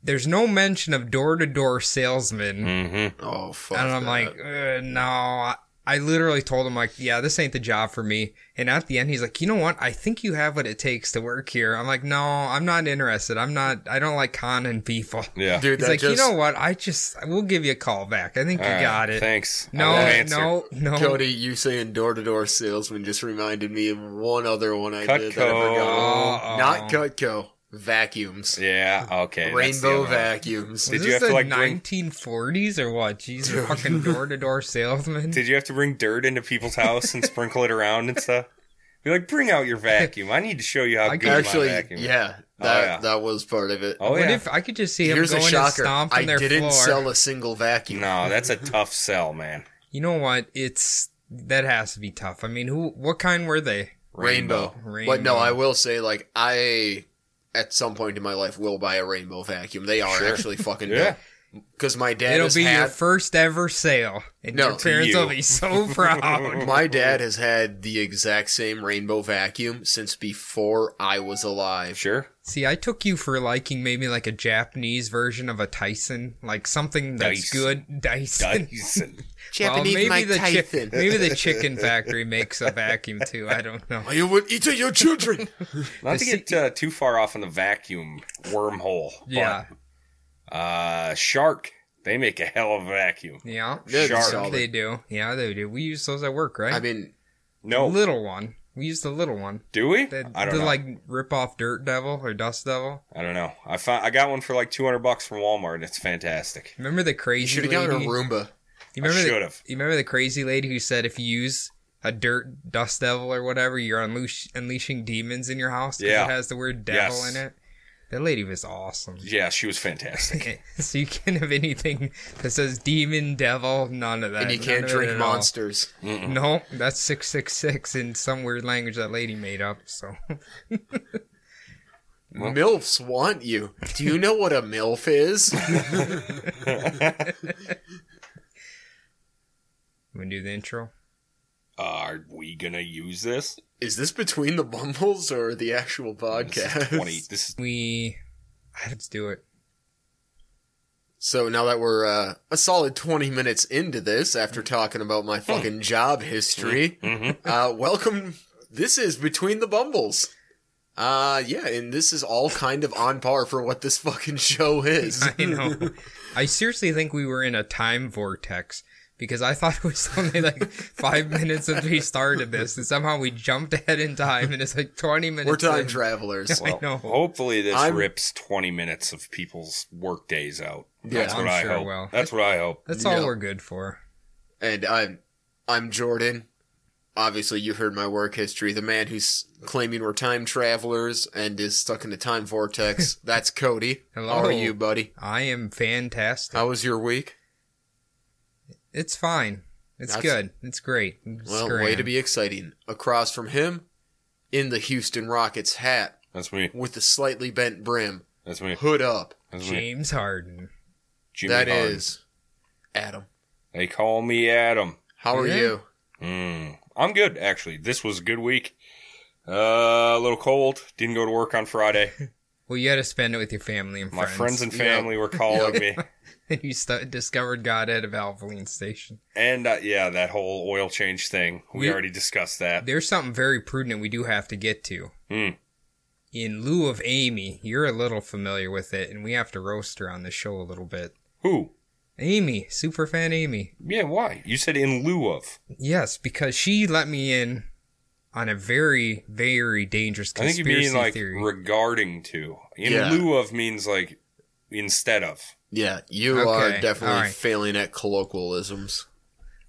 [0.02, 2.64] there's no mention of door to door salesman.
[2.64, 3.24] Mm-hmm.
[3.24, 3.78] Oh fuck.
[3.78, 4.10] And I'm that.
[4.10, 5.54] like, uh, no.
[5.86, 8.32] I- I literally told him like, yeah, this ain't the job for me.
[8.56, 9.76] And at the end, he's like, you know what?
[9.80, 11.74] I think you have what it takes to work here.
[11.74, 13.36] I'm like, no, I'm not interested.
[13.36, 13.88] I'm not.
[13.88, 15.24] I don't like con and people.
[15.36, 15.60] Yeah.
[15.60, 16.54] dude, He's like, just, you know what?
[16.56, 18.36] I just we'll give you a call back.
[18.36, 19.20] I think you All right, got it.
[19.20, 19.68] Thanks.
[19.72, 20.98] I No, no, no.
[20.98, 25.06] Cody, you saying door to door salesman just reminded me of one other one I
[25.06, 25.68] did that I Cutco.
[25.70, 26.42] forgot.
[26.42, 26.56] Uh-oh.
[26.58, 27.46] Not Cutco.
[27.72, 28.58] Vacuums.
[28.60, 29.06] Yeah.
[29.10, 29.52] Okay.
[29.52, 30.86] Rainbow vacuums.
[30.86, 33.18] Did you have to, like, bring- 1940s or what?
[33.18, 35.30] Jesus, fucking door to door salesman.
[35.30, 38.46] Did you have to bring dirt into people's house and sprinkle it around and stuff?
[39.04, 40.30] Be like, bring out your vacuum.
[40.30, 41.98] I need to show you how I good Actually, my vacuum.
[42.00, 42.98] is." yeah, Oh, that yeah.
[42.98, 43.96] that was part of it.
[43.98, 44.30] Oh what yeah.
[44.30, 45.82] if I could just see him Here's a going and shocker.
[45.82, 48.00] stomping I their didn't sell a single vacuum.
[48.00, 49.64] no, that's a tough sell, man.
[49.90, 50.46] You know what?
[50.54, 52.44] It's that has to be tough.
[52.44, 52.90] I mean, who?
[52.90, 53.92] What kind were they?
[54.12, 54.72] Rainbow.
[54.84, 55.10] Rainbow.
[55.12, 57.06] But no, I will say, like, I
[57.54, 59.86] at some point in my life will buy a rainbow vacuum.
[59.86, 60.32] They are Sure.
[60.32, 61.16] actually fucking Yeah.
[61.76, 65.18] Because my dad It'll has be your first ever sale, and No, your parents you.
[65.18, 66.66] will be so proud.
[66.66, 71.98] my dad has had the exact same rainbow vacuum since before I was alive.
[71.98, 72.26] Sure.
[72.44, 76.66] See, I took you for liking maybe like a Japanese version of a Tyson, like
[76.66, 77.60] something that's Dyson.
[77.86, 78.00] good.
[78.00, 78.68] Dyson.
[78.70, 79.18] Dyson.
[79.60, 83.50] Well, maybe the chi- maybe the chicken factory makes a vacuum too.
[83.50, 84.10] I don't know.
[84.10, 85.46] You would eat your children.
[86.02, 89.10] Not to get uh, too far off on the vacuum wormhole.
[89.26, 89.64] but, Yeah,
[90.50, 91.70] Uh, Shark.
[92.04, 93.40] They make a hell of a vacuum.
[93.44, 94.22] yeah, Yeah, Shark.
[94.24, 94.52] solid.
[94.54, 95.00] they do.
[95.10, 95.68] Yeah, they do.
[95.68, 96.72] We use those at work, right?
[96.72, 97.12] I mean,
[97.62, 97.86] No.
[97.88, 98.54] little one.
[98.74, 99.60] We use the little one.
[99.72, 100.06] Do we?
[100.06, 100.66] The, I don't the know.
[100.66, 103.02] like rip off dirt devil or dust devil.
[103.14, 103.52] I don't know.
[103.66, 105.76] I found I got one for like 200 bucks from Walmart.
[105.76, 106.74] and It's fantastic.
[106.78, 107.40] Remember the crazy?
[107.42, 108.04] you crazy should have lady?
[108.06, 108.10] gotten a
[108.44, 108.48] Roomba.
[108.94, 109.62] You remember I should've.
[109.66, 111.70] You remember the crazy lady who said if you use
[112.04, 116.24] a dirt dust devil or whatever, you're unleash, unleashing demons in your house because Yeah.
[116.24, 117.30] it has the word devil Yes.
[117.34, 117.54] in it.
[118.12, 119.16] That lady was awesome.
[119.22, 120.60] Yeah, she was fantastic.
[120.78, 122.10] so you can't have anything
[122.42, 124.42] that says demon, devil, none of that.
[124.42, 125.90] And you can't drink monsters.
[126.02, 129.78] No, that's six six six in some weird language that lady made up.
[129.86, 130.14] So
[132.34, 133.70] MILFs want you.
[133.94, 135.54] Do you know what a MILF is?
[140.14, 140.90] we do the intro.
[141.78, 143.58] Are we gonna use this?
[143.80, 146.54] is this between the bumbles or the actual podcast?
[146.54, 146.96] This is podcast?
[146.96, 147.04] 20.
[147.30, 148.16] This is We
[148.88, 149.44] let's do it.
[151.18, 155.40] So now that we're uh, a solid 20 minutes into this, after talking about my
[155.40, 157.36] fucking job history, Mhm.
[157.44, 158.34] uh, welcome.
[158.70, 160.28] This is Between the Bumbles.
[160.96, 164.82] Uh, yeah, and this is all kind of on par for what this fucking show
[164.84, 165.22] is.
[165.38, 165.90] I know.
[166.36, 168.82] I seriously think we were in a time vortex
[169.22, 173.18] because I thought it was only like five minutes since we started this, and somehow
[173.18, 175.48] we jumped ahead in time, and it's like twenty minutes.
[175.48, 175.86] We're time in.
[175.86, 176.60] travelers.
[176.64, 176.96] I know.
[176.98, 180.86] Hopefully, this I'm- rips 20 minutes of people's work days out.
[181.04, 181.86] Yeah, That's what I'm I sure it hope.
[181.86, 182.08] will.
[182.12, 182.84] That's what I hope.
[182.86, 183.24] That's all Yeah.
[183.24, 184.00] we're good for.
[184.60, 185.18] And I'm
[185.68, 186.44] I'm Jordan.
[187.14, 188.72] Obviously, you heard my work history.
[188.72, 193.16] The man who's claiming we're time travelers and is stuck in a time vortex.
[193.24, 194.02] That's Cody.
[194.14, 194.28] Hello.
[194.32, 195.12] How are you, buddy?
[195.18, 196.56] I am fantastic.
[196.56, 197.36] How was your week?
[198.92, 199.62] It's fine.
[199.98, 200.50] It's That's- good.
[200.62, 201.20] It's great.
[201.24, 201.84] It's Well, grand.
[201.84, 202.72] way to be exciting.
[202.88, 203.86] Across from him,
[204.50, 206.70] in the Houston Rockets hat That's me.
[206.74, 208.74] with the slightly bent brim, That's me.
[208.74, 209.34] hood up.
[209.50, 209.76] That's me.
[209.76, 210.70] James Harden.
[211.32, 211.92] Jimmy That Harden.
[211.96, 212.20] is
[212.94, 213.26] Adam.
[213.72, 214.98] They call me Adam.
[215.18, 215.56] How are Yeah.
[215.56, 215.82] you?
[216.20, 217.78] Mm, I'm good, actually.
[217.78, 218.76] This was a good week.
[219.48, 219.52] Uh,
[220.16, 220.84] a little cold.
[220.96, 222.12] Didn't go to work on Friday.
[222.68, 224.36] Well, you had to spend it with your family and My friends.
[224.36, 225.96] friends and family were calling me.
[226.48, 229.18] and you st- discovered God at a Valvoline station.
[229.36, 231.62] And uh, yeah, that whole oil change thing.
[231.74, 232.86] We, We- already discussed that.
[232.86, 235.10] There's something very prudent we do have to get to.
[235.30, 235.48] Hmm.
[236.32, 239.98] In lieu of Amy, you're a little familiar with it, and we have to roast
[239.98, 241.12] her on the show a little bit.
[241.42, 241.72] Who?
[242.18, 243.74] Amy, super fan Amy.
[243.84, 244.42] Yeah, why?
[244.46, 245.58] You said in lieu of.
[245.78, 247.64] Yes, because she let me in
[248.34, 251.42] on a very, very dangerous I think you conspiracy mean like theory.
[251.42, 252.56] regarding to.
[252.76, 253.10] In Yeah.
[253.10, 254.18] lieu of means like
[254.70, 255.40] instead of.
[255.70, 257.32] Yeah, you Okay, are definitely alright.
[257.32, 259.06] failing at colloquialisms.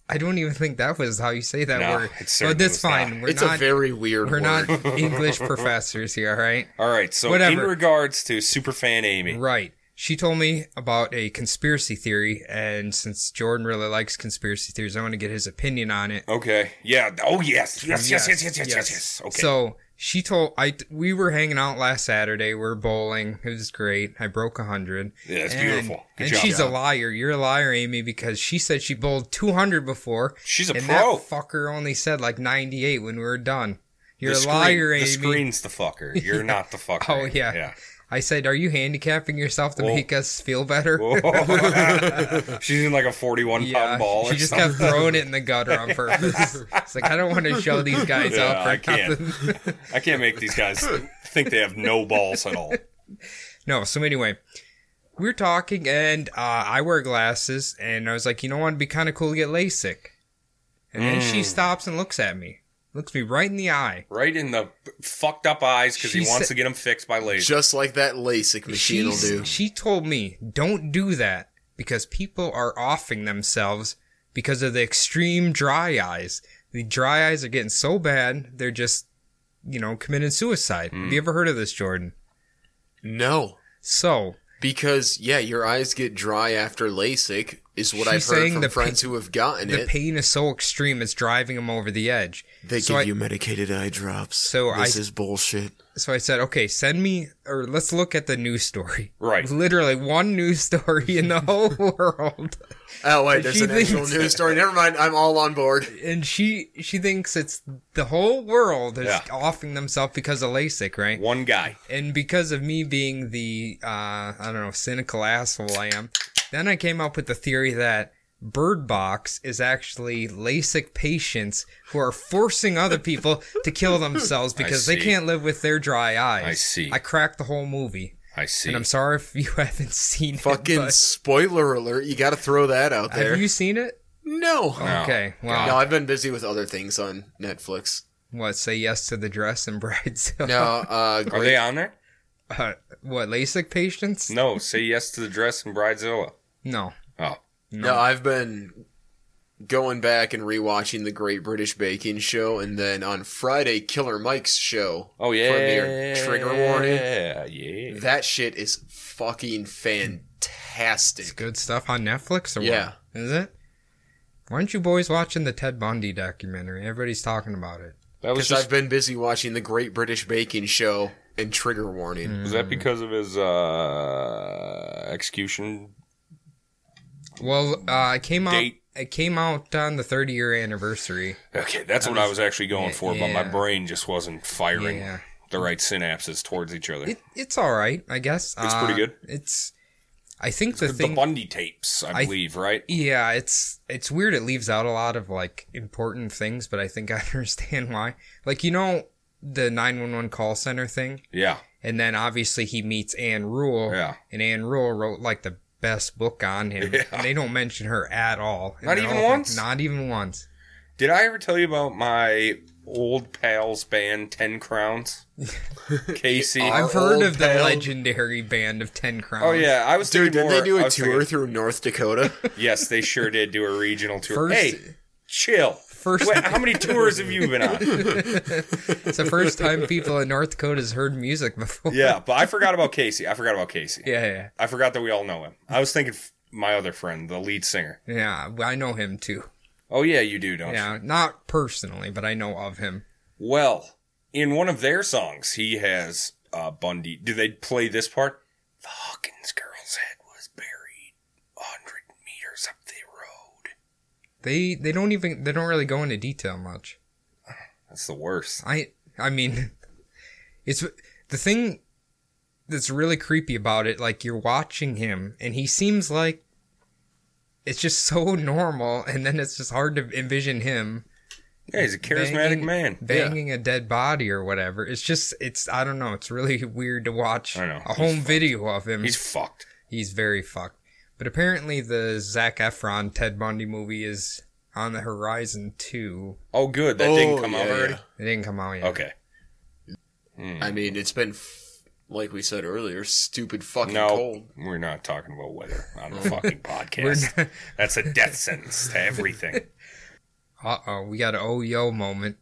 [0.10, 2.10] I don't even think that was how you say that No, word.
[2.20, 3.10] it But that's fine.
[3.16, 3.22] not.
[3.22, 3.56] We're it's not.
[3.56, 4.68] a very weird we're word.
[4.68, 6.68] not English professors here, all right?
[6.78, 7.64] All right, so Whatever.
[7.64, 9.38] in regards to superfan Amy.
[9.38, 9.74] Right.
[10.04, 15.02] She told me about a conspiracy theory, and since Jordan really likes conspiracy theories, I
[15.02, 16.26] want to get his opinion on it.
[16.28, 16.72] Okay.
[16.84, 17.12] Yeah.
[17.24, 17.86] Oh yes.
[17.88, 18.10] Yes.
[18.12, 18.28] Yes.
[18.28, 18.44] Yes.
[18.44, 18.58] Yes.
[18.58, 18.68] Yes.
[18.68, 18.92] Yes.
[18.92, 19.22] yes.
[19.24, 19.42] Okay.
[19.42, 22.54] So she told I we were hanging out last Saturday.
[22.54, 23.40] We are bowling.
[23.46, 24.14] It was great.
[24.20, 25.14] I broke a hundred.
[25.26, 26.04] Yeah, it's And- beautiful.
[26.18, 26.42] Good and job.
[26.42, 27.10] she's a liar.
[27.10, 30.36] You're a liar, Amy, because she said she bowled two hundred before.
[30.44, 31.16] She's a and pro.
[31.16, 33.80] that fucker only said like ninety eight when we were done.
[34.20, 35.06] You're the a screen- liar, Amy.
[35.06, 36.22] The screen's the fucker.
[36.22, 37.06] You're not the fucker.
[37.08, 37.54] Oh, yeah.
[37.54, 37.74] Yeah.
[38.12, 39.96] I said, "Are you handicapping yourself to Whoa.
[39.96, 40.98] make us feel better?"
[42.62, 44.68] She's in like a 41 Yeah, pound ball she just something.
[44.78, 46.64] kept throwing it in the gutter on purpose.
[46.76, 49.76] it's like I don't want to show these guys Yeah, up for I can't.
[49.94, 50.86] I can't make these guys
[51.26, 52.74] think they have no balls at all.
[53.66, 54.38] no, so anyway,
[55.18, 58.68] we were talking, and uh, I wear glasses, and I was like, you know what,
[58.70, 59.98] it'd be kind of cool to get LASIK.
[60.94, 61.46] And then she Mm.
[61.46, 62.60] stops and looks at me,
[62.94, 64.06] looks me right in the eye.
[64.10, 64.70] Right in the
[65.02, 67.46] fucked up eyes because he She wants said- to get them fixed by laser.
[67.46, 69.46] Just like that LASIK machine will She's- do.
[69.46, 73.96] She told me, don't do that because people are offing themselves
[74.34, 76.42] because of the extreme dry eyes.
[76.72, 79.08] The dry eyes are getting so bad, they're just,
[79.68, 80.92] you know, committing suicide.
[80.92, 81.24] Have you mm.
[81.24, 82.14] ever heard of this, Jordan?
[83.04, 83.58] No.
[83.82, 88.54] So, Because, yeah, your eyes get dry after LASIK, is what She's I've heard saying
[88.54, 89.82] from the friends pa- who have gotten the it.
[89.82, 92.46] The pain is so extreme, it's driving them over the edge.
[92.64, 94.38] they so give I- you medicated eye drops.
[94.38, 95.72] So this I- is bullshit.
[95.96, 99.12] So I said, okay, send me, or let's look at the news story.
[99.20, 99.48] Right.
[99.50, 102.58] Literally one news story in the whole world.
[103.04, 104.56] Oh, wait, there's She an actual news story.
[104.56, 105.88] Never mind, I'm all on board.
[106.04, 107.62] And she, she thinks it's
[107.94, 109.22] the whole world is Yeah.
[109.32, 111.20] offing themselves because of LASIK, right?
[111.20, 111.78] One guy.
[111.90, 116.10] And because of me being the, uh, I don't know, cynical asshole I am,
[116.54, 122.00] then I came up with the theory that Bird Box is actually LASIK patients who
[122.00, 126.44] are forcing other people to kill themselves because they can't live with their dry eyes.
[126.46, 126.90] I see.
[126.92, 128.18] I cracked the whole movie.
[128.36, 128.70] I see.
[128.70, 130.80] And I'm sorry if you haven't seen Fucking it.
[130.80, 133.32] but- spoiler alert, you gotta throw that out there.
[133.32, 134.02] have you seen it?
[134.26, 134.76] No.
[134.80, 135.02] No.
[135.04, 135.36] Okay.
[135.44, 138.04] Well, No, I've been busy with other things on Netflix.
[138.32, 138.56] what?
[138.56, 140.48] Say yes to the dress and Bridezilla.
[140.48, 141.94] No, uh, Are they on there?
[142.50, 143.30] Uh, what?
[143.30, 144.30] LASIK patients?
[144.30, 144.58] No.
[144.58, 146.32] Say yes to the dress and Bridezilla.
[146.64, 146.94] No.
[147.20, 147.38] Oh.
[147.72, 148.86] No, I've been
[149.66, 154.56] going back and rewatching the Great British Baking Show, and then on Friday, Killer Mike's
[154.58, 155.12] show.
[155.20, 155.52] Oh yeah.
[155.52, 156.94] their trigger warning.
[156.96, 157.46] Yeah.
[157.46, 158.00] Yeah.
[158.00, 161.36] That shit is fucking fantastic.
[161.36, 162.94] Good stuff on Netflix or Yeah.
[163.14, 163.22] what?
[163.22, 163.56] Is it?
[164.50, 166.86] Why aren't you boys watching the Ted Bundy documentary?
[166.86, 167.94] Everybody's talking about it.
[168.22, 168.64] That was Because just.
[168.66, 172.42] I've been busy watching the Great British Baking Show and Trigger Warning.
[172.44, 175.96] Was that because of his uh, execution?
[177.42, 178.52] Well, uh, it came out.
[178.52, 178.80] Date.
[178.96, 181.36] It came out on the 30 year anniversary.
[181.56, 184.98] Okay, that's what I was actually going Yeah, for, but my brain just wasn't firing
[185.00, 185.20] Yeah.
[185.50, 187.08] the right synapses towards each other.
[187.10, 188.54] It, it's all right, I guess.
[188.60, 189.14] It's pretty good?
[189.24, 189.74] It's.
[190.40, 191.16] I think the the thing.
[191.16, 192.84] Bundy tapes, I I- believe, right?
[192.88, 194.34] Yeah, it's it's weird.
[194.36, 198.14] It leaves out a lot of like important things, but I think I understand why.
[198.46, 199.08] Like you know,
[199.42, 201.22] the 911 call center thing.
[201.32, 201.58] Yeah.
[201.82, 203.92] And then obviously he meets Ann Rule.
[203.92, 204.16] Yeah.
[204.32, 206.92] And Ann Rule wrote like the best book on him.
[206.94, 207.04] Yeah.
[207.12, 208.78] And they don't mention her at all.
[208.82, 209.56] Not even whole once?
[209.56, 210.48] Not even once.
[210.98, 212.56] Did I ever tell you about my
[212.88, 215.26] old pals band, Ten Crowns?
[216.16, 216.62] Casey.
[216.62, 219.46] I've heard old of the legendary band of Ten Crowns.
[219.46, 221.48] oh yeah, I was Dude, thinking did they do I a was tour thinking- through
[221.48, 222.32] North Dakota?
[222.58, 224.50] yes, they sure did do a regional tour.
[224.50, 224.80] First, hey,
[225.28, 225.80] chill.
[226.04, 227.78] First, Wait, how many tours have you been on?
[227.82, 231.94] it's the first time people in North Dakota has heard music before.
[231.94, 233.28] Yeah, but I forgot about Casey.
[233.28, 234.04] I forgot about Casey.
[234.06, 234.50] Yeah, yeah.
[234.60, 235.56] I forgot that we all know him.
[235.70, 236.14] I was thinking
[236.52, 238.02] my other friend, the lead singer.
[238.06, 239.44] Yeah, I know him too.
[239.90, 240.76] Oh yeah, you do, don't you?
[240.76, 243.06] Yeah, not personally, but I know of him.
[243.38, 243.96] Well,
[244.34, 247.16] in one of their songs, he has uh, Bundy.
[247.16, 248.42] Do they play this part?
[248.82, 251.14] The Hawkins girl's head was buried
[251.58, 253.76] a hundred meters up the road.
[254.44, 257.00] They they don't even they don't really go into detail much.
[257.90, 258.64] That's the worst.
[258.66, 259.72] I I mean,
[260.66, 260.84] it's
[261.30, 261.80] the thing
[262.68, 264.00] that's really creepy about it.
[264.00, 266.44] Like you're watching him, and he seems like
[267.66, 271.06] it's just so normal, and then it's just hard to envision him
[271.74, 272.98] Yeah, he's a charismatic banging- man.
[273.02, 274.86] banging a dead body or whatever.
[274.86, 276.14] It's just it's I don't know.
[276.14, 279.04] It's really weird to watch a home video of him.
[279.04, 279.66] He's fucked.
[279.90, 280.80] He's very fucked.
[281.18, 284.42] But apparently, the Zac Efron Ted Bundy movie is
[284.76, 286.38] on the horizon too.
[286.54, 286.98] Oh, good.
[286.98, 287.94] That Oh, didn't come out already.
[287.94, 288.00] yeah.
[288.20, 288.84] It didn't come out yet.
[288.86, 289.12] Okay.
[290.36, 290.58] Hmm.
[290.64, 294.50] I mean, it's been, f- like we said earlier, stupid fucking No, cold.
[294.58, 297.38] we're not talking about weather on the fucking We're podcast.
[297.38, 297.48] not-
[297.78, 299.62] That's a death sentence to everything.
[300.66, 302.38] Uh oh, we got an oh yo moment.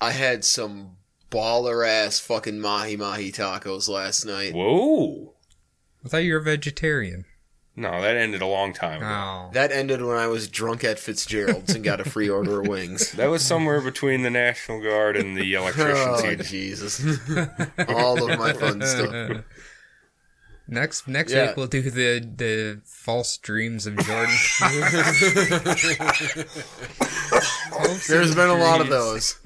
[0.00, 0.92] I had some
[1.28, 4.54] baller ass fucking mahi mahi tacos last night.
[4.54, 5.34] Whoa.
[6.04, 7.24] I thought you were a vegetarian.
[7.76, 9.08] No, that ended a long time ago.
[9.08, 12.68] Oh, That ended when I was drunk at Fitzgerald's and got a free order of
[12.68, 13.10] wings.
[13.12, 16.22] That was somewhere between the National Guard and the electricians.
[16.22, 16.34] Oh.
[16.44, 17.04] Jesus.
[17.88, 19.42] All of my fun stuff.
[20.68, 21.48] next next Yeah.
[21.48, 24.34] week we'll do the the false dreams of Jordan.
[28.08, 29.36] There's been a lot of those.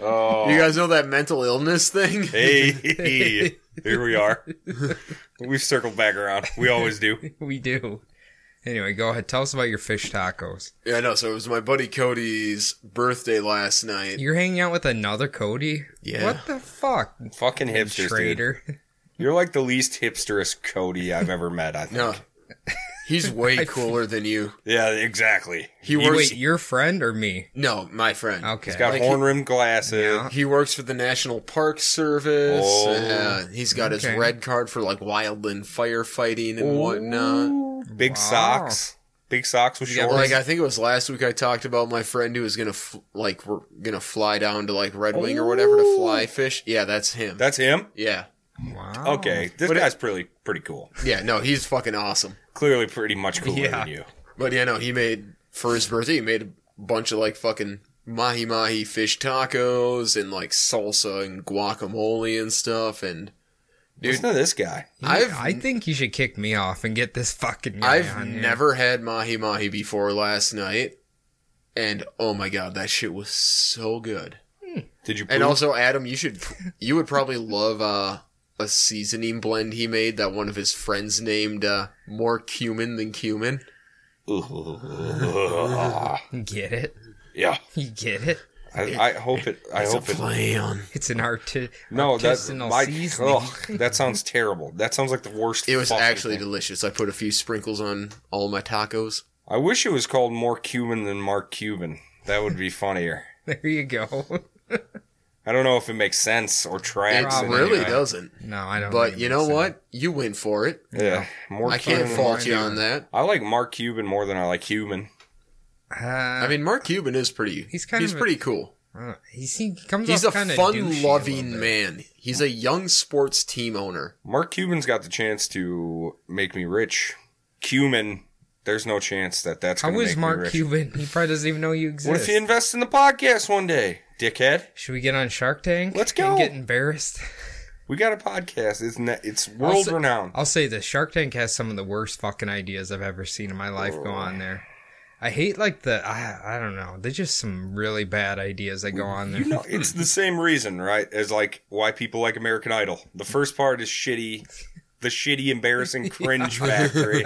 [0.00, 2.24] Oh, You guys know that mental illness thing?
[2.24, 4.44] hey, here we are.
[5.40, 6.46] We've circled back around.
[6.56, 7.30] We always do.
[7.40, 8.00] We do.
[8.66, 9.26] Anyway, go ahead.
[9.26, 10.72] Tell us about your fish tacos.
[10.84, 11.14] Yeah, I know.
[11.14, 14.18] So it was my buddy Cody's birthday last night.
[14.18, 15.86] You're hanging out with another Cody.
[16.02, 16.24] Yeah.
[16.24, 18.08] What the fuck, Fucking hipsters, dude.
[18.10, 18.62] traitor?
[19.16, 21.74] You're like the least hipsterous Cody I've ever met.
[21.74, 21.92] I think.
[21.96, 22.14] No.
[23.10, 24.52] He's way cooler than you.
[24.64, 25.68] Yeah, exactly.
[25.82, 26.16] He works.
[26.16, 27.48] Wait, your friend or me?
[27.54, 28.44] no, my friend.
[28.44, 28.70] Okay.
[28.70, 29.92] He's got Like horn rimmed glasses.
[30.00, 30.28] Yeah.
[30.30, 32.64] He works for the National Park Service.
[32.64, 32.92] Oh.
[32.92, 37.96] Uh, he's got his red card for like wildland firefighting and whatnot.
[37.96, 38.16] Big Wow.
[38.16, 38.96] socks.
[39.28, 40.14] Big socks with You got shorts.
[40.30, 42.70] Like I think it was last week I talked about my friend who was gonna
[42.70, 46.62] f- like we're gonna fly down to like Red Wing or whatever to fly fish.
[46.66, 47.36] Yeah, that's him.
[47.38, 47.86] That's him.
[47.94, 48.24] yeah,
[48.74, 49.04] Wow.
[49.14, 50.90] Okay, this But it- guy's pretty pretty cool.
[51.04, 51.22] yeah.
[51.22, 52.36] No, he's fucking awesome.
[52.60, 53.70] Clearly, pretty much cooler Yeah.
[53.78, 54.04] than you.
[54.36, 56.16] But yeah, no, he made for his birthday.
[56.16, 61.42] He made a bunch of like fucking mahi mahi fish tacos and like salsa and
[61.42, 63.02] guacamole and stuff.
[63.02, 63.32] And
[63.98, 64.88] dude, Listen to this guy.
[65.02, 68.30] I've I think you should kick me off and get this fucking guy I've on
[68.32, 68.42] here.
[68.42, 70.98] never had mahi mahi before last night,
[71.74, 74.36] and oh my god, that shit was so good.
[75.04, 75.26] Did you?
[75.30, 76.42] And also, Adam, you should
[76.78, 78.18] you would probably love uh,
[78.60, 83.12] a seasoning blend he made that one of his friends named uh, more cumin than
[83.12, 83.60] cumin.
[86.44, 86.96] get it.
[87.34, 87.58] yeah.
[87.74, 88.38] You get it.
[88.72, 89.60] I, I hope it.
[89.74, 90.56] I It's a hope it.
[90.56, 90.82] on.
[90.92, 92.84] It's an arti- No, that's my.
[92.84, 93.34] seasoning.
[93.36, 94.70] Ugh, that sounds terrible.
[94.76, 95.68] That sounds like the worst.
[95.68, 96.44] It was actually thing.
[96.44, 96.84] delicious.
[96.84, 99.22] I put a few sprinkles on all my tacos.
[99.48, 101.98] I wish it was called more Cuban than Mark Cuban.
[102.26, 103.24] That would be funnier.
[103.46, 104.06] There you go.
[105.50, 107.40] I don't know if it makes sense or It tracks.
[107.40, 107.84] in any really way.
[107.84, 108.30] doesn't.
[108.40, 108.92] no, I don't.
[108.92, 109.82] But you know makes what?
[109.90, 110.82] You went for it.
[110.92, 111.72] Yeah, more.
[111.72, 113.08] I can't fault you on that.
[113.12, 115.08] I like Mark Cuban more than I like Human.
[115.90, 117.66] Uh, I mean, Mark Cuban is pretty.
[117.68, 118.76] He's kind he's of a- pretty cool.
[118.96, 122.04] uh, he's, he comes He's off a kinda douchey a little fun-loving man.
[122.14, 124.14] He's a young sports team owner.
[124.24, 127.14] Mark Cuban's got the chance to make me rich.
[127.60, 128.22] Cuban,
[128.70, 130.48] there's no chance that that's How going to is Mark.
[130.50, 130.92] Cuban?
[130.96, 132.08] He probably doesn't even know you exist.
[132.08, 134.66] What if he invests in the podcast one day, dickhead?
[134.74, 135.96] Should we get on Shark Tank?
[135.96, 136.36] Let's And go.
[136.38, 137.18] get embarrassed.
[137.88, 138.80] We got a podcast.
[138.82, 140.32] It's ne- it's I'll world say- renowned.
[140.36, 143.50] I'll say this: Shark Tank has some of the worst fucking ideas I've ever seen
[143.50, 144.64] in my life go on there.
[145.22, 146.96] I hate like the I, I don't know.
[146.98, 149.42] There's just some really bad ideas that go on there.
[149.42, 151.12] You know, it's the same reason, right?
[151.12, 153.00] As like why people like American Idol.
[153.14, 154.44] The first part is shitty,
[155.00, 157.24] the shitty, embarrassing cringe factory,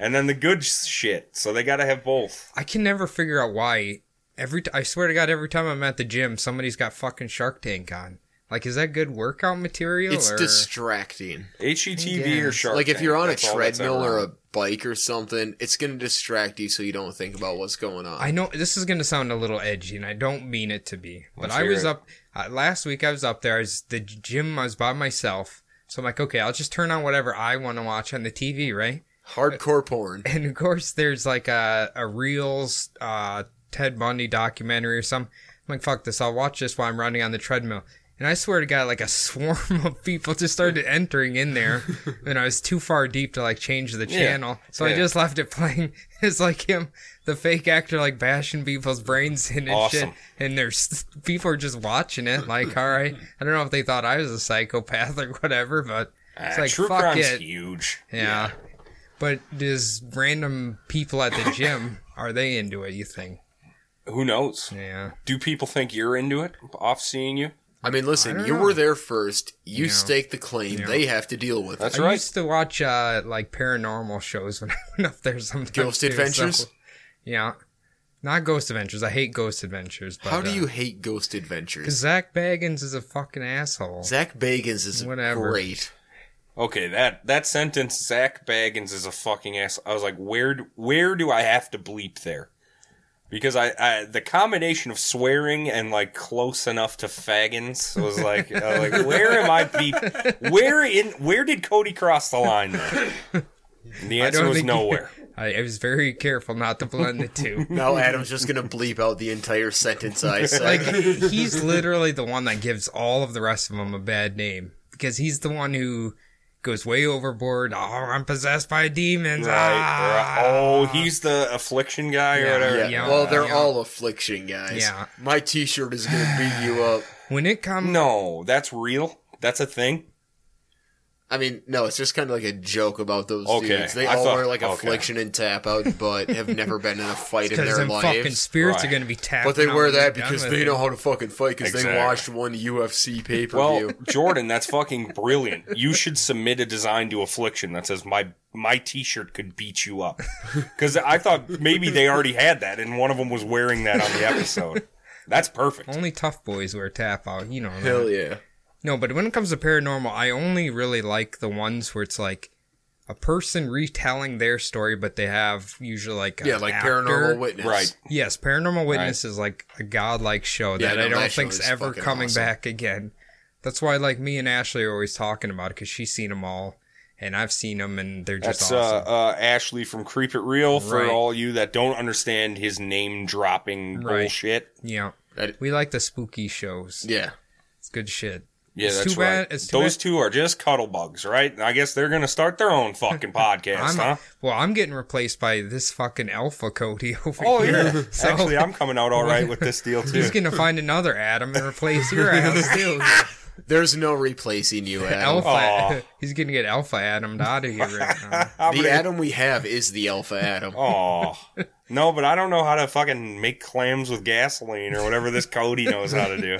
[0.00, 1.30] and then the good shit.
[1.32, 2.52] So they got to have both.
[2.56, 4.02] I can never figure out why
[4.38, 7.28] every t- I swear to God, every time I'm at the gym, somebody's got fucking
[7.28, 8.18] Shark Tank on.
[8.50, 10.12] Like, is that good workout material?
[10.12, 10.36] It's or...
[10.36, 11.46] distracting.
[11.58, 12.54] HGTV or Yes.
[12.54, 15.56] Shark like if you're on a that's all that's treadmill or a bike or something,
[15.58, 18.20] it's gonna distract you so you don't think about what's going on.
[18.20, 20.98] I know this is gonna sound a little edgy, and I don't mean it to
[20.98, 21.88] be, but Let's I was it.
[21.88, 23.02] up uh, last week.
[23.02, 23.56] I was up there.
[23.56, 24.58] I was the gym.
[24.58, 25.61] I was by myself,
[25.92, 28.30] so I'm like, okay, I'll just turn on whatever I want to watch on the
[28.30, 29.02] TV, right?
[29.34, 30.22] Hardcore porn.
[30.26, 35.30] And of course, there's like a a reels uh, Ted Bundy documentary or something.
[35.68, 36.18] I'm like, fuck this.
[36.22, 37.82] I'll watch this while I'm running on the treadmill.
[38.18, 41.82] And I swear to God, like a swarm of people just started entering in there,
[42.26, 44.18] and I was too far deep to like change the Yeah.
[44.18, 45.92] channel, so I just left it playing.
[46.22, 46.88] It's like him,
[47.24, 51.78] the fake actor, like bashing people's brains in and shit, and there's people are just
[51.80, 52.46] watching it.
[52.48, 55.82] Like, all right, I don't know if they thought I was a psychopath or whatever,
[55.82, 57.40] but it's Ah, like true fuck crime's it.
[57.40, 57.98] huge.
[58.12, 58.50] Yeah.
[59.18, 62.92] But does random people at the gym are they into it?
[62.94, 63.38] You think?
[64.06, 64.72] Who knows?
[64.74, 65.12] Yeah.
[65.24, 67.52] Do people think you're into it off seeing you?
[67.84, 68.60] I mean, listen, don't you know.
[68.60, 69.52] were there first.
[69.64, 69.90] You Yeah.
[69.92, 70.78] staked the claim.
[70.80, 70.86] Yeah.
[70.86, 72.00] They have to deal with That's it.
[72.00, 72.12] I right.
[72.12, 75.70] used to watch uh like paranormal shows when I went up there sometimes.
[75.70, 76.66] Ghost too, so- Adventures?
[77.24, 77.52] Yeah.
[78.22, 79.02] Not Ghost Adventures.
[79.02, 80.18] I hate Ghost Adventures.
[80.22, 81.92] But, How do uh, you hate Ghost Adventures?
[81.94, 84.04] Zak Bagans is a fucking asshole.
[84.04, 85.50] Zak Bagans is Whatever.
[85.50, 85.92] great.
[86.56, 89.80] Okay, that that sentence, Zak Bagans is a fucking ass.
[89.86, 92.50] I was like, where do- where do I have to bleep there?
[93.30, 98.52] Because I, I the combination of swearing and like close enough to faggins was like,
[98.52, 99.94] I was like where am I beep?
[100.52, 102.72] Where in where did Cody cross the line?
[102.72, 103.12] There?
[103.32, 105.10] And the answer was think- nowhere.
[105.36, 107.66] I, I was very careful not to blend the two.
[107.70, 110.62] Now Adam's just gonna bleep out the entire sentence I said.
[110.62, 110.80] like
[111.30, 114.72] he's literally the one that gives all of the rest of them a bad name
[114.90, 116.14] because he's the one who
[116.62, 117.72] goes way overboard.
[117.74, 119.46] Oh, I'm possessed by demons.
[119.46, 119.54] Right.
[119.54, 120.42] Ah.
[120.44, 122.78] Oh, he's the affliction guy or whatever.
[122.78, 122.88] yeah.
[122.88, 123.54] yeah, well, they're yeah.
[123.54, 124.76] all affliction guys.
[124.78, 125.06] Yeah.
[125.18, 127.02] My T-shirt is gonna beat you up.
[127.28, 129.20] When it comes, No, that's real.
[129.40, 130.04] That's a thing.
[131.32, 133.94] I mean, no, it's just kind of like a joke about those Okay, dudes.
[133.94, 134.72] They I all thought- wear like okay.
[134.72, 137.88] affliction and tap out, but have never been in a fight in because their them
[137.88, 138.40] fucking lives.
[138.40, 139.46] spirits are going to be tapped.
[139.46, 140.66] But they wear that because they it.
[140.66, 141.92] know how to fucking fight because Exactly.
[141.92, 143.86] they watched one UFC pay per view.
[143.86, 143.90] Well.
[144.08, 145.64] Jordan, that's fucking brilliant.
[145.76, 150.02] You should submit a design to Affliction that says my my T-shirt could beat you
[150.02, 150.20] up.
[150.54, 154.02] Because I thought maybe they already had that, and one of them was wearing that
[154.02, 154.86] on the episode.
[155.28, 155.88] That's perfect.
[155.88, 157.50] Only tough boys wear tap out.
[157.50, 157.70] You know.
[157.70, 157.82] that.
[157.82, 158.34] Hell yeah.
[158.84, 162.18] No, but when it comes to paranormal, I only really like the ones where it's
[162.18, 162.50] like
[163.08, 167.02] a person retelling their story, but they have usually like a Yeah, like actor.
[167.02, 167.66] Paranormal Witness.
[167.66, 167.96] Right.
[168.08, 171.60] Yes, Paranormal Witness is like a godlike show Yeah, that no, I don't that think's
[171.68, 172.42] ever coming awesome.
[172.42, 173.12] back again.
[173.62, 176.44] That's why like me and Ashley are always talking about it because she's seen them
[176.44, 176.76] all,
[177.20, 179.06] and I've seen them, and they're just That's awesome.
[179.06, 180.80] uh, uh, Ashley from Creep It Real.
[180.80, 184.22] For all you that don't understand his name dropping Right.
[184.22, 184.68] bullshit.
[184.82, 187.04] yeah, That- we like the spooky shows.
[187.08, 187.30] Yeah.
[187.78, 188.44] It's good shit.
[188.74, 189.26] Yeah, It's that's too right.
[189.26, 191.58] bad- it's too Those bad- two are just cuddle bugs, right?
[191.60, 194.16] I guess they're gonna start their own fucking podcast, I'm huh?
[194.40, 194.54] well.
[194.54, 197.72] I'm getting replaced by this fucking alpha Cody over Oh here.
[197.94, 198.02] yeah.
[198.10, 200.12] So Actually, I'm coming out all right with this deal too.
[200.18, 203.00] he's gonna find another Adam and replace your ass too.
[203.66, 205.20] There's no replacing you, Adam.
[205.20, 205.48] Alpha.
[205.48, 206.00] Aw.
[206.18, 208.70] He's gonna get Alpha Adam out of here right now.
[208.70, 210.74] The gonna- Adam we have is the Alpha Adam.
[210.74, 211.38] Oh
[211.90, 215.44] no, but I don't know how to fucking make clams with gasoline or whatever this
[215.44, 216.58] Cody knows how to do.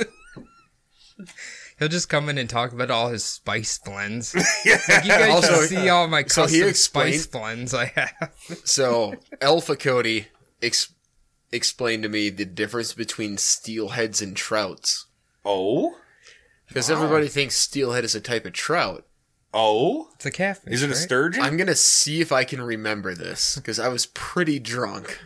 [1.83, 4.35] He'll just come in and talk about all his spice blends.
[4.65, 8.33] Like, you guys Also, should see all my custom he explained- spice blends I have.
[8.65, 10.29] So, Alpha Cody
[10.63, 10.93] ex-
[11.51, 15.07] explained to me the difference between steelheads and trouts.
[15.45, 15.97] Oh,
[16.69, 19.05] Because everybody thinks steelhead is a type of trout.
[19.53, 20.73] oh, It's a catfish.
[20.73, 20.97] is it a right?
[20.97, 21.43] sturgeon?
[21.43, 25.19] I'm gonna see if I can remember this because I was pretty drunk.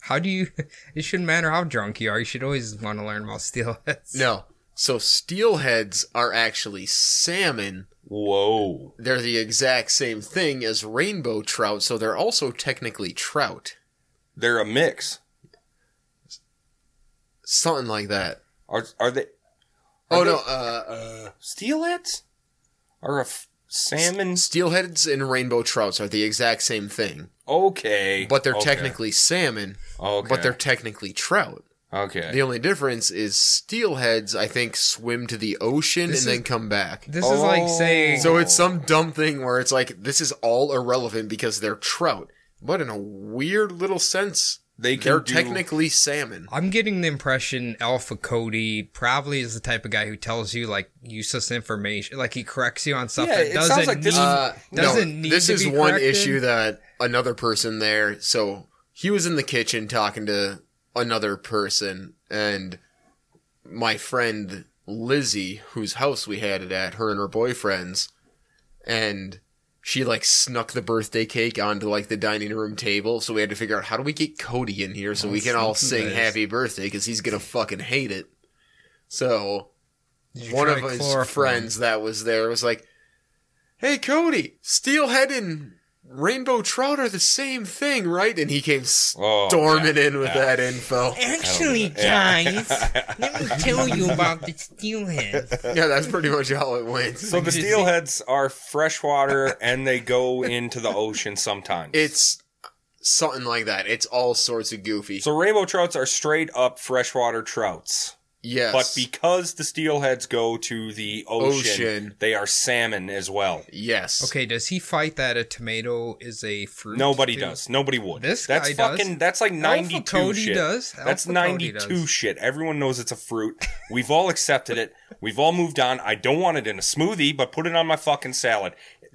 [0.00, 0.48] How do you?
[0.96, 2.18] It shouldn't matter how drunk you are.
[2.18, 4.16] You should always want to learn about steelheads.
[4.16, 4.44] No,
[4.76, 7.86] so steelheads are actually salmon.
[8.04, 13.76] Whoa, They're the exact same thing as rainbow trout, so they're also technically trout.
[14.36, 15.18] they're a mix.
[17.44, 18.42] Something like that.
[18.68, 19.26] Are are they
[20.10, 22.22] Oh Are no, uh, uh, steelheads?
[23.02, 24.34] Are a f- salmon?
[24.36, 28.64] steelheads and rainbow trouts are the exact same thing, Okay, but they're okay.
[28.64, 30.28] technically salmon, okay.
[30.28, 31.64] but they're technically trout.
[31.92, 32.30] Okay.
[32.32, 36.42] The only difference is steelheads, I think, swim to the ocean This and is- then
[36.44, 37.06] come back.
[37.06, 37.78] This is like Oh.
[37.78, 38.20] saying.
[38.20, 42.30] So it's some dumb thing where it's like this is all irrelevant because they're trout,
[42.62, 46.46] but in a weird little sense, they can they're do- technically salmon.
[46.52, 50.66] I'm getting the impression Alpha Cody probably is the type of guy who tells you
[50.66, 54.02] like useless information, like he corrects you on stuff Yeah, that it doesn't sounds like
[54.02, 54.20] this need.
[54.20, 56.10] is- Uh, doesn't no, need this to is be one corrected?
[56.10, 58.20] issue that another person there.
[58.20, 60.60] So he was in the kitchen talking to
[60.96, 62.78] another person and
[63.64, 68.08] my friend Lizzie, whose house we had it at, her and her boyfriend's,
[68.86, 69.40] and
[69.82, 73.20] she like snuck the birthday cake onto like the dining room table.
[73.20, 75.32] So we had to figure out how do we get Cody in here so Oh,
[75.32, 76.14] we can all sing biz.
[76.14, 78.26] happy birthday because he's gonna fucking hate it.
[79.08, 79.70] So
[80.50, 82.84] one of his friends that was there was like,
[83.78, 85.72] "Hey Cody, steelhead and
[86.08, 88.82] rainbow trout are the same thing, right?" And he came
[89.18, 90.44] Oh, storming in with yeah.
[90.56, 91.14] that info.
[91.20, 92.42] Actually, Yeah.
[92.42, 92.70] guys,
[93.18, 95.74] let me tell you about the steelheads.
[95.76, 97.18] Yeah, that's pretty much how it went.
[97.18, 101.90] So the steelheads are freshwater and they go into the ocean sometimes.
[101.94, 102.42] It's
[103.00, 103.86] something like that.
[103.86, 105.20] It's all sorts of goofy.
[105.20, 108.16] so rainbow trouts are straight up freshwater trouts.
[108.42, 112.14] Yes, But because the steelheads go to the ocean, Ocean.
[112.18, 113.64] they are salmon as well.
[113.72, 114.24] yes.
[114.24, 116.98] Okay, does he fight that a tomato is a fruit?
[116.98, 117.40] Nobody too?
[117.40, 117.68] does.
[117.68, 118.22] Nobody would.
[118.22, 118.98] This that's guy does.
[118.98, 120.54] fucking that's like 92 Cody shit.
[120.54, 120.92] does.
[120.92, 122.10] That's Alpha Cody 92 does.
[122.10, 122.38] shit.
[122.38, 123.56] Everyone knows it's a fruit.
[123.90, 124.92] We've all accepted it.
[125.20, 126.00] We've all moved on.
[126.00, 128.74] I don't want it in a smoothie, but put it on my fucking salad.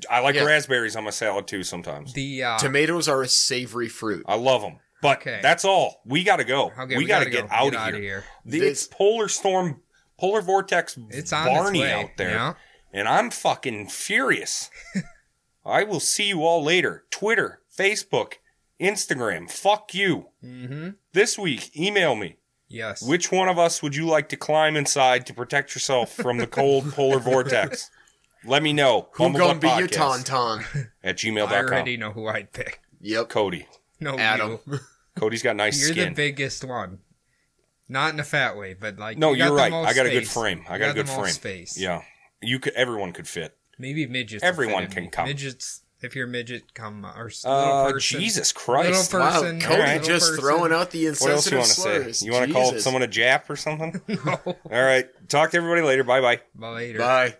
[0.09, 0.43] I like Yeah.
[0.45, 2.13] raspberries on my salad too sometimes.
[2.13, 4.25] The uh, Tomatoes are a savory fruit.
[4.27, 4.79] I love them.
[5.01, 5.39] But Okay.
[5.41, 6.01] that's all.
[6.05, 6.71] We got to go.
[6.79, 7.55] okay, we, got to gotta get go.
[7.55, 8.03] out Get of outta here.
[8.03, 8.23] here.
[8.45, 9.81] The, This- it's polar storm,
[10.19, 11.93] polar vortex It's on Barney its way.
[12.03, 12.29] out there.
[12.31, 12.53] Yeah.
[12.93, 14.69] And I'm fucking furious.
[15.65, 17.05] I will see you all later.
[17.09, 18.33] Twitter, Facebook,
[18.79, 19.49] Instagram.
[19.49, 20.27] Fuck you.
[20.43, 20.89] Mm-hmm.
[21.13, 22.37] This week, email me.
[22.67, 23.01] Yes.
[23.01, 26.47] Which one of us would you like to climb inside to protect yourself from the
[26.47, 27.89] cold polar vortex?
[28.45, 29.09] Let me know.
[29.13, 29.91] Who gonna be your Bumblebutt
[30.25, 30.59] tauntaun?
[30.63, 32.81] Podcast At I already know who I'd pick.
[33.01, 33.29] Yep.
[33.29, 33.67] Cody.
[34.01, 34.59] No, Adam.
[34.67, 34.79] you.
[35.15, 36.09] Cody's got nice You're skin.
[36.09, 36.99] the biggest one.
[37.87, 39.71] Not in a fat way, but like no, you you're the right.
[39.71, 40.63] most I got a good frame.
[40.69, 41.33] I You got a the good most frame.
[41.33, 41.77] Space.
[41.77, 42.01] Yeah.
[42.41, 43.55] You could everyone could fit.
[43.77, 44.41] Maybe midgets.
[44.43, 45.09] will Everyone fit can me.
[45.09, 45.25] come.
[45.27, 45.81] Midgets.
[46.01, 48.19] If you're a midget, come or s- little Uh, person.
[48.21, 49.11] Jesus Christ.
[49.13, 49.59] Little Wow, person.
[49.61, 50.41] Cody little just person.
[50.43, 52.17] throwing out the What else insensitive you want to slurs.
[52.19, 52.25] say?
[52.25, 54.01] You want to call someone a Jap or something?
[54.25, 54.39] No.
[54.45, 55.07] All right.
[55.29, 56.03] Talk to everybody later.
[56.03, 56.39] Bye bye.
[56.55, 56.97] Bye later.
[56.99, 57.35] Bye.